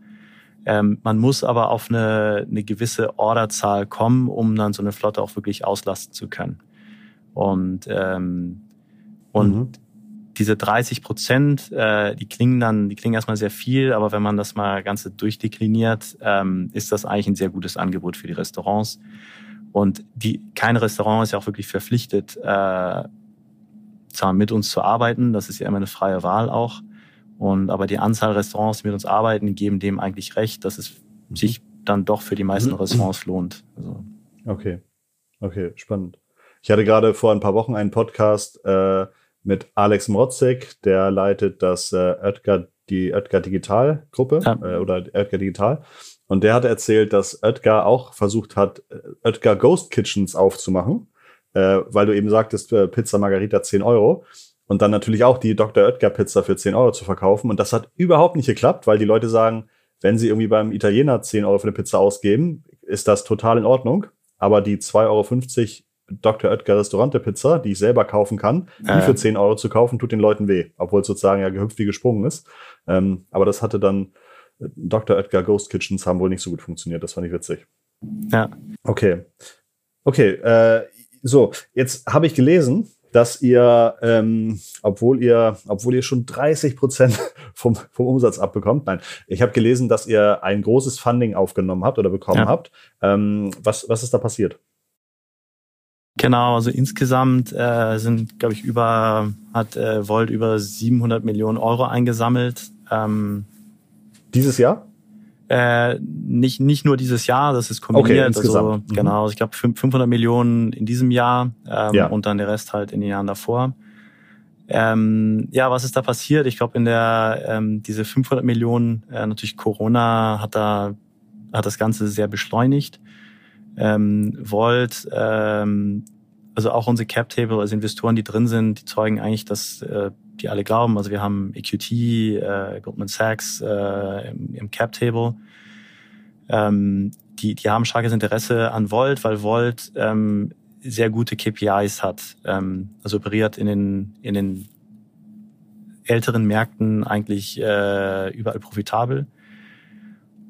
Ähm, 0.66 1.00
man 1.04 1.18
muss 1.18 1.44
aber 1.44 1.72
auf 1.72 1.90
eine, 1.90 2.48
eine 2.50 2.64
gewisse 2.64 3.20
Orderzahl 3.20 3.86
kommen, 3.86 4.30
um 4.30 4.56
dann 4.56 4.72
so 4.72 4.82
eine 4.82 4.94
Flotte 4.94 5.22
auch 5.22 5.36
wirklich 5.36 5.66
auslasten 5.66 6.14
zu 6.14 6.30
können. 6.30 6.60
Und 7.34 7.86
ähm, 7.90 8.62
und 9.34 9.56
mhm 9.56 9.83
diese 10.38 10.58
30 10.58 11.02
Prozent, 11.02 11.72
äh, 11.72 12.16
die 12.16 12.28
klingen 12.28 12.60
dann, 12.60 12.90
die 12.90 12.96
klingen 12.96 13.14
erstmal 13.14 13.38
sehr 13.38 13.52
viel, 13.52 13.94
aber 13.94 14.12
wenn 14.12 14.22
man 14.22 14.38
das 14.38 14.56
mal 14.56 14.84
ganze 14.84 15.12
durchdekliniert, 15.12 16.18
ähm, 16.22 16.70
ist 16.74 16.92
das 16.92 17.06
eigentlich 17.06 17.28
ein 17.28 17.36
sehr 17.36 17.50
gutes 17.50 17.78
Angebot 17.78 18.18
für 18.18 18.28
die 18.28 18.34
Restaurants. 18.34 19.00
Und 19.72 20.04
die, 20.16 20.42
kein 20.56 20.78
Restaurant 20.78 21.24
ist 21.24 21.32
ja 21.32 21.40
auch 21.40 21.46
wirklich 21.46 21.68
verpflichtet, 21.68 22.38
äh, 22.38 23.04
zwar 24.10 24.34
mit 24.34 24.52
uns 24.52 24.70
zu 24.70 24.82
arbeiten, 24.82 25.34
das 25.34 25.50
ist 25.50 25.60
ja 25.60 25.68
immer 25.68 25.78
eine 25.78 25.88
freie 25.88 26.24
Wahl 26.24 26.50
auch. 26.50 26.82
Und 27.38 27.70
aber 27.70 27.88
die 27.88 28.00
Anzahl 28.00 28.34
Restaurants, 28.34 28.82
die 28.82 28.88
mit 28.88 28.94
uns 28.94 29.06
arbeiten, 29.06 29.56
geben 29.56 29.80
dem 29.80 30.00
eigentlich 30.00 30.36
recht, 30.36 30.66
dass 30.66 30.78
es 30.78 31.02
sich 31.34 31.62
dann 31.84 32.06
doch 32.06 32.22
für 32.22 32.36
die 32.36 32.44
meisten 32.44 32.72
mhm. 32.72 32.78
Restaurants 32.78 33.26
lohnt. 33.26 33.64
Also. 33.76 34.04
Okay, 34.46 34.82
okay, 35.40 35.72
spannend. 35.76 36.20
Ich 36.62 36.72
hatte 36.72 36.86
gerade 36.86 37.14
vor 37.14 37.32
ein 37.32 37.40
paar 37.40 37.54
Wochen 37.54 37.76
einen 37.76 37.92
Podcast. 37.92 38.64
Äh, 38.64 39.08
mit 39.44 39.68
Alex 39.76 40.08
Mrotzek, 40.08 40.82
der 40.84 41.12
leitet 41.12 41.62
das 41.62 41.92
äh, 41.92 42.16
Oetker, 42.22 42.68
die 42.90 43.14
Oetker 43.14 43.42
Digital 43.42 44.08
Gruppe 44.12 44.40
ja. 44.44 44.58
äh, 44.62 44.78
oder 44.78 45.04
Oetker 45.14 45.38
Digital. 45.38 45.84
Und 46.28 46.44
der 46.44 46.54
hat 46.54 46.66
erzählt, 46.66 47.14
dass 47.14 47.44
Oetker 47.44 47.86
auch 47.86 48.14
versucht 48.14 48.56
hat, 48.56 48.82
äh, 48.90 49.28
Oetker 49.28 49.56
Ghost 49.56 49.92
Kitchens 49.92 50.36
aufzumachen, 50.36 51.08
äh, 51.54 51.80
weil 51.88 52.06
du 52.06 52.16
eben 52.16 52.30
sagtest, 52.30 52.72
äh, 52.74 52.88
Pizza 52.88 53.18
Margarita 53.18 53.62
10 53.62 53.82
Euro. 53.82 54.26
Und 54.66 54.82
dann 54.82 54.92
natürlich 54.92 55.24
auch 55.24 55.38
die 55.38 55.56
Dr. 55.56 55.84
Oetker 55.84 56.10
Pizza 56.10 56.42
für 56.42 56.56
10 56.56 56.74
Euro 56.74 56.92
zu 56.92 57.04
verkaufen. 57.04 57.50
Und 57.50 57.60
das 57.60 57.74
hat 57.74 57.90
überhaupt 57.96 58.36
nicht 58.36 58.48
geklappt, 58.48 58.88
weil 58.88 58.98
die 58.98 59.06
Leute 59.06 59.28
sagen, 59.28 59.70
wenn 60.02 60.18
sie 60.18 60.28
irgendwie 60.28 60.48
beim 60.48 60.72
Italiener 60.72 61.22
10 61.22 61.46
Euro 61.46 61.60
für 61.60 61.68
eine 61.68 61.74
Pizza 61.74 62.00
ausgeben, 62.00 62.64
ist 62.82 63.08
das 63.08 63.24
total 63.24 63.58
in 63.58 63.66
Ordnung. 63.66 64.08
Aber 64.38 64.62
die 64.62 64.78
2,50 64.78 65.08
Euro 65.08 65.24
Dr. 66.22 66.52
Oetker 66.52 66.78
Restaurante 66.78 67.20
Pizza, 67.20 67.60
die 67.60 67.72
ich 67.72 67.80
selber 67.80 68.06
kaufen 68.06 68.38
kann, 68.38 68.68
die 68.80 68.90
äh. 68.90 69.02
für 69.02 69.16
10 69.16 69.38
Euro 69.38 69.56
zu 69.56 69.70
kaufen, 69.70 70.00
tut 70.00 70.12
den 70.12 70.20
Leuten 70.20 70.48
weh, 70.48 70.72
obwohl 70.78 71.02
es 71.02 71.08
sozusagen 71.08 71.42
ja 71.42 71.50
gehüpft 71.50 71.80
wie 71.80 71.86
gesprungen 71.86 72.26
ist. 72.26 72.48
Ähm, 72.88 73.26
aber 73.32 73.46
das 73.46 73.62
hatte 73.62 73.80
dann 73.80 74.14
äh, 74.60 74.68
Dr. 74.76 75.18
Oetker 75.18 75.44
Ghost 75.44 75.70
Kitchens 75.70 76.06
haben 76.06 76.20
wohl 76.20 76.30
nicht 76.30 76.42
so 76.42 76.50
gut 76.50 76.62
funktioniert. 76.62 77.04
Das 77.04 77.14
fand 77.14 77.28
ich 77.28 77.34
witzig. 77.34 77.68
Ja. 78.32 78.50
Okay. 78.84 79.26
Okay, 80.04 80.32
äh, 80.32 80.84
so, 81.22 81.54
jetzt 81.74 82.06
habe 82.08 82.28
ich 82.28 82.36
gelesen, 82.36 82.90
dass 83.14 83.42
ihr, 83.42 83.96
ähm, 84.02 84.60
obwohl 84.82 85.24
ihr, 85.24 85.58
obwohl 85.68 85.96
ihr 85.96 86.02
schon 86.02 86.26
30 86.26 86.76
Prozent 86.76 87.20
vom, 87.54 87.76
vom 87.92 88.08
Umsatz 88.08 88.40
abbekommt, 88.40 88.86
nein, 88.88 89.00
ich 89.28 89.42
habe 89.42 89.52
gelesen, 89.52 89.88
dass 89.88 90.08
ihr 90.08 90.44
ein 90.44 90.62
großes 90.62 91.00
Funding 91.00 91.36
aufgenommen 91.36 91.86
habt 91.86 92.00
oder 92.00 92.10
bekommen 92.10 92.40
ja. 92.40 92.48
habt. 92.48 92.72
Ähm, 93.02 93.52
was, 93.62 93.88
was 93.88 94.04
ist 94.04 94.14
da 94.14 94.18
passiert? 94.18 94.60
Genau, 96.18 96.56
also 96.56 96.70
insgesamt 96.70 97.52
äh, 97.54 97.98
sind, 97.98 98.38
glaube 98.40 98.54
ich, 98.54 98.64
über, 98.64 99.34
hat 99.54 99.76
äh, 99.76 100.08
Volt 100.08 100.30
über 100.30 100.60
700 100.60 101.24
Millionen 101.24 101.58
Euro 101.58 101.86
eingesammelt. 101.86 102.70
Ähm, 102.92 103.46
Dieses 104.34 104.58
Jahr? 104.60 104.86
Äh, 105.50 106.00
nicht, 106.00 106.60
nicht 106.60 106.86
nur 106.86 106.98
dieses 106.98 107.28
Jahr, 107.28 107.54
das 107.54 107.70
ist 107.70 107.82
kombiniert. 107.82 108.38
Okay, 108.38 108.48
also, 108.48 108.78
mhm. 108.78 108.94
Genau, 108.94 109.24
also 109.24 109.32
ich 109.32 109.38
glaube 109.38 109.56
500 109.56 110.08
Millionen 110.08 110.72
in 110.72 110.86
diesem 110.86 111.12
Jahr 111.12 111.52
ähm, 111.68 111.94
ja. 111.94 112.08
und 112.08 112.26
dann 112.26 112.38
der 112.38 112.48
Rest 112.48 112.74
halt 112.74 112.92
in 112.92 113.02
den 113.02 113.10
Jahren 113.10 113.28
davor. 113.28 113.74
Ähm, 114.68 115.50
ja, 115.52 115.70
was 115.70 115.84
ist 115.84 115.96
da 115.96 116.02
passiert? 116.02 116.48
Ich 116.48 116.58
glaube, 116.58 116.78
in 116.78 116.86
der 116.86 117.44
ähm, 117.48 117.84
diese 117.84 118.06
500 118.06 118.46
Millionen, 118.46 119.04
äh, 119.12 119.26
natürlich 119.26 119.58
Corona 119.58 120.40
hat 120.42 120.56
da 120.56 120.96
hat 121.52 121.66
das 121.66 121.78
Ganze 121.78 122.08
sehr 122.08 122.28
beschleunigt. 122.28 123.00
Ähm, 123.78 124.38
Volt, 124.40 125.08
ähm, 125.12 126.06
also 126.56 126.72
auch 126.72 126.88
unsere 126.88 127.08
Cap 127.08 127.30
Table, 127.30 127.60
also 127.60 127.74
Investoren, 127.74 128.16
die 128.16 128.24
drin 128.24 128.48
sind, 128.48 128.82
die 128.82 128.86
zeugen 128.86 129.20
eigentlich, 129.20 129.46
dass 129.46 129.82
äh, 129.82 130.12
die 130.36 130.50
alle 130.50 130.64
glauben. 130.64 130.98
Also 130.98 131.10
wir 131.10 131.22
haben 131.22 131.54
EQT, 131.56 131.92
äh, 131.92 132.82
Goldman 132.82 133.08
Sachs 133.08 133.62
äh, 133.62 134.30
im, 134.30 134.54
im 134.54 134.72
Cap 134.72 134.92
Table. 134.92 135.36
Ähm, 136.50 137.12
die, 137.40 137.56
die 137.56 137.70
haben 137.70 137.86
starkes 137.86 138.14
Interesse 138.14 138.72
an 138.72 138.92
Volt, 138.92 139.24
weil 139.24 139.42
Volt 139.42 139.92
ähm, 139.96 140.52
sehr 140.82 141.10
gute 141.10 141.36
KPIs 141.36 142.04
hat. 142.04 142.36
Ähm, 142.46 142.90
also 143.04 143.18
operiert 143.18 143.58
in 143.58 143.68
den, 143.68 144.16
in 144.22 144.34
den 144.34 144.68
älteren 146.06 146.46
Märkten 146.46 147.04
eigentlich 147.04 147.60
äh, 147.60 148.30
überall 148.30 148.60
profitabel. 148.60 149.28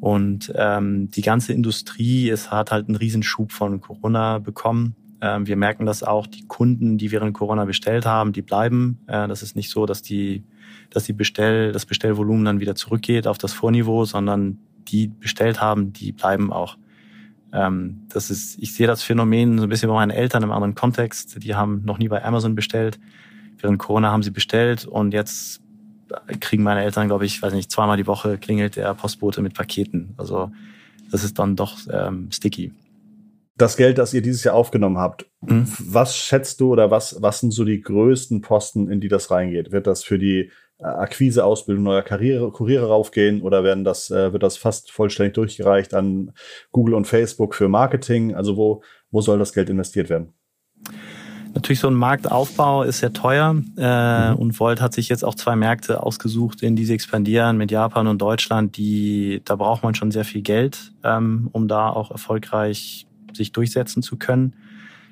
Und 0.03 0.51
ähm, 0.57 1.09
die 1.11 1.21
ganze 1.21 1.53
Industrie 1.53 2.29
es 2.29 2.51
hat 2.51 2.73
halt 2.73 2.89
einen 2.89 2.97
Riesenschub 2.97 3.53
von 3.53 3.79
Corona 3.79 4.39
bekommen. 4.39 4.97
Ähm, 5.21 5.47
wir 5.47 5.55
merken 5.55 5.85
das 5.85 6.03
auch, 6.03 6.27
die 6.27 6.45
Kunden, 6.45 6.97
die 6.97 7.13
während 7.13 7.33
Corona 7.33 7.63
bestellt 7.63 8.05
haben, 8.05 8.33
die 8.33 8.41
bleiben. 8.41 8.99
Äh, 9.07 9.29
das 9.29 9.41
ist 9.41 9.55
nicht 9.55 9.69
so, 9.69 9.85
dass 9.85 10.01
die, 10.01 10.43
dass 10.89 11.05
die 11.05 11.13
Bestell, 11.13 11.71
das 11.71 11.85
Bestellvolumen 11.85 12.43
dann 12.43 12.59
wieder 12.59 12.75
zurückgeht 12.75 13.27
auf 13.27 13.37
das 13.37 13.53
Vorniveau, 13.53 14.03
sondern 14.03 14.59
die 14.89 15.07
bestellt 15.07 15.61
haben, 15.61 15.93
die 15.93 16.11
bleiben 16.11 16.51
auch. 16.51 16.77
Ähm, 17.53 18.01
das 18.09 18.29
ist, 18.29 18.57
ich 18.59 18.73
sehe 18.73 18.87
das 18.87 19.03
Phänomen 19.03 19.57
so 19.57 19.63
ein 19.63 19.69
bisschen 19.69 19.87
bei 19.87 19.95
meinen 19.95 20.11
Eltern 20.11 20.43
im 20.43 20.51
anderen 20.51 20.75
Kontext. 20.75 21.41
Die 21.41 21.55
haben 21.55 21.83
noch 21.85 21.97
nie 21.97 22.09
bei 22.09 22.25
Amazon 22.25 22.55
bestellt. 22.55 22.99
Während 23.57 23.79
Corona 23.79 24.11
haben 24.11 24.23
sie 24.23 24.31
bestellt 24.31 24.83
und 24.83 25.13
jetzt 25.13 25.62
kriegen 26.39 26.63
meine 26.63 26.83
Eltern, 26.83 27.07
glaube 27.07 27.25
ich, 27.25 27.41
weiß 27.41 27.53
nicht, 27.53 27.71
zweimal 27.71 27.97
die 27.97 28.07
Woche 28.07 28.37
klingelt 28.37 28.75
der 28.75 28.93
Postbote 28.93 29.41
mit 29.41 29.53
Paketen. 29.53 30.13
Also 30.17 30.51
das 31.11 31.23
ist 31.23 31.39
dann 31.39 31.55
doch 31.55 31.77
ähm, 31.91 32.31
sticky 32.31 32.73
das 33.55 33.77
Geld, 33.77 33.97
das 33.97 34.13
ihr 34.13 34.21
dieses 34.21 34.43
Jahr 34.43 34.55
aufgenommen 34.55 34.97
habt, 34.97 35.25
mhm. 35.41 35.67
was 35.79 36.17
schätzt 36.17 36.59
du 36.59 36.71
oder 36.71 36.89
was, 36.89 37.21
was 37.21 37.39
sind 37.39 37.51
so 37.51 37.63
die 37.65 37.81
größten 37.81 38.41
Posten, 38.41 38.89
in 38.89 38.99
die 38.99 39.09
das 39.09 39.29
reingeht? 39.29 39.71
Wird 39.71 39.85
das 39.85 40.03
für 40.03 40.17
die 40.17 40.49
äh, 40.79 40.85
Akquise, 40.85 41.45
Ausbildung 41.45 41.83
neuer 41.83 42.01
Karriere, 42.01 42.51
Kuriere 42.51 42.87
raufgehen 42.87 43.41
oder 43.41 43.63
werden 43.63 43.83
das, 43.83 44.09
äh, 44.09 44.33
wird 44.33 44.43
das 44.43 44.57
fast 44.57 44.91
vollständig 44.91 45.35
durchgereicht 45.35 45.93
an 45.93 46.33
Google 46.71 46.95
und 46.95 47.05
Facebook 47.05 47.53
für 47.53 47.69
Marketing? 47.69 48.33
Also 48.33 48.57
wo, 48.57 48.81
wo 49.11 49.21
soll 49.21 49.37
das 49.37 49.53
Geld 49.53 49.69
investiert 49.69 50.09
werden? 50.09 50.33
Natürlich, 51.53 51.79
so 51.79 51.87
ein 51.87 51.93
Marktaufbau 51.93 52.81
ist 52.81 52.99
sehr 52.99 53.13
teuer 53.13 53.55
äh, 53.77 54.31
mhm. 54.31 54.35
und 54.37 54.59
Volt 54.59 54.81
hat 54.81 54.93
sich 54.93 55.07
jetzt 55.07 55.23
auch 55.23 55.35
zwei 55.35 55.55
Märkte 55.55 56.01
ausgesucht, 56.01 56.63
in 56.63 56.75
die 56.75 56.85
sie 56.85 56.95
expandieren 56.95 57.57
mit 57.57 57.69
Japan 57.69 58.07
und 58.07 58.19
Deutschland. 58.19 58.75
Die, 58.75 59.41
da 59.45 59.55
braucht 59.55 59.83
man 59.83 59.93
schon 59.93 60.09
sehr 60.09 60.25
viel 60.25 60.41
Geld, 60.41 60.93
ähm, 61.03 61.49
um 61.51 61.67
da 61.67 61.89
auch 61.89 62.09
erfolgreich 62.09 63.05
sich 63.33 63.51
durchsetzen 63.51 64.01
zu 64.01 64.17
können. 64.17 64.55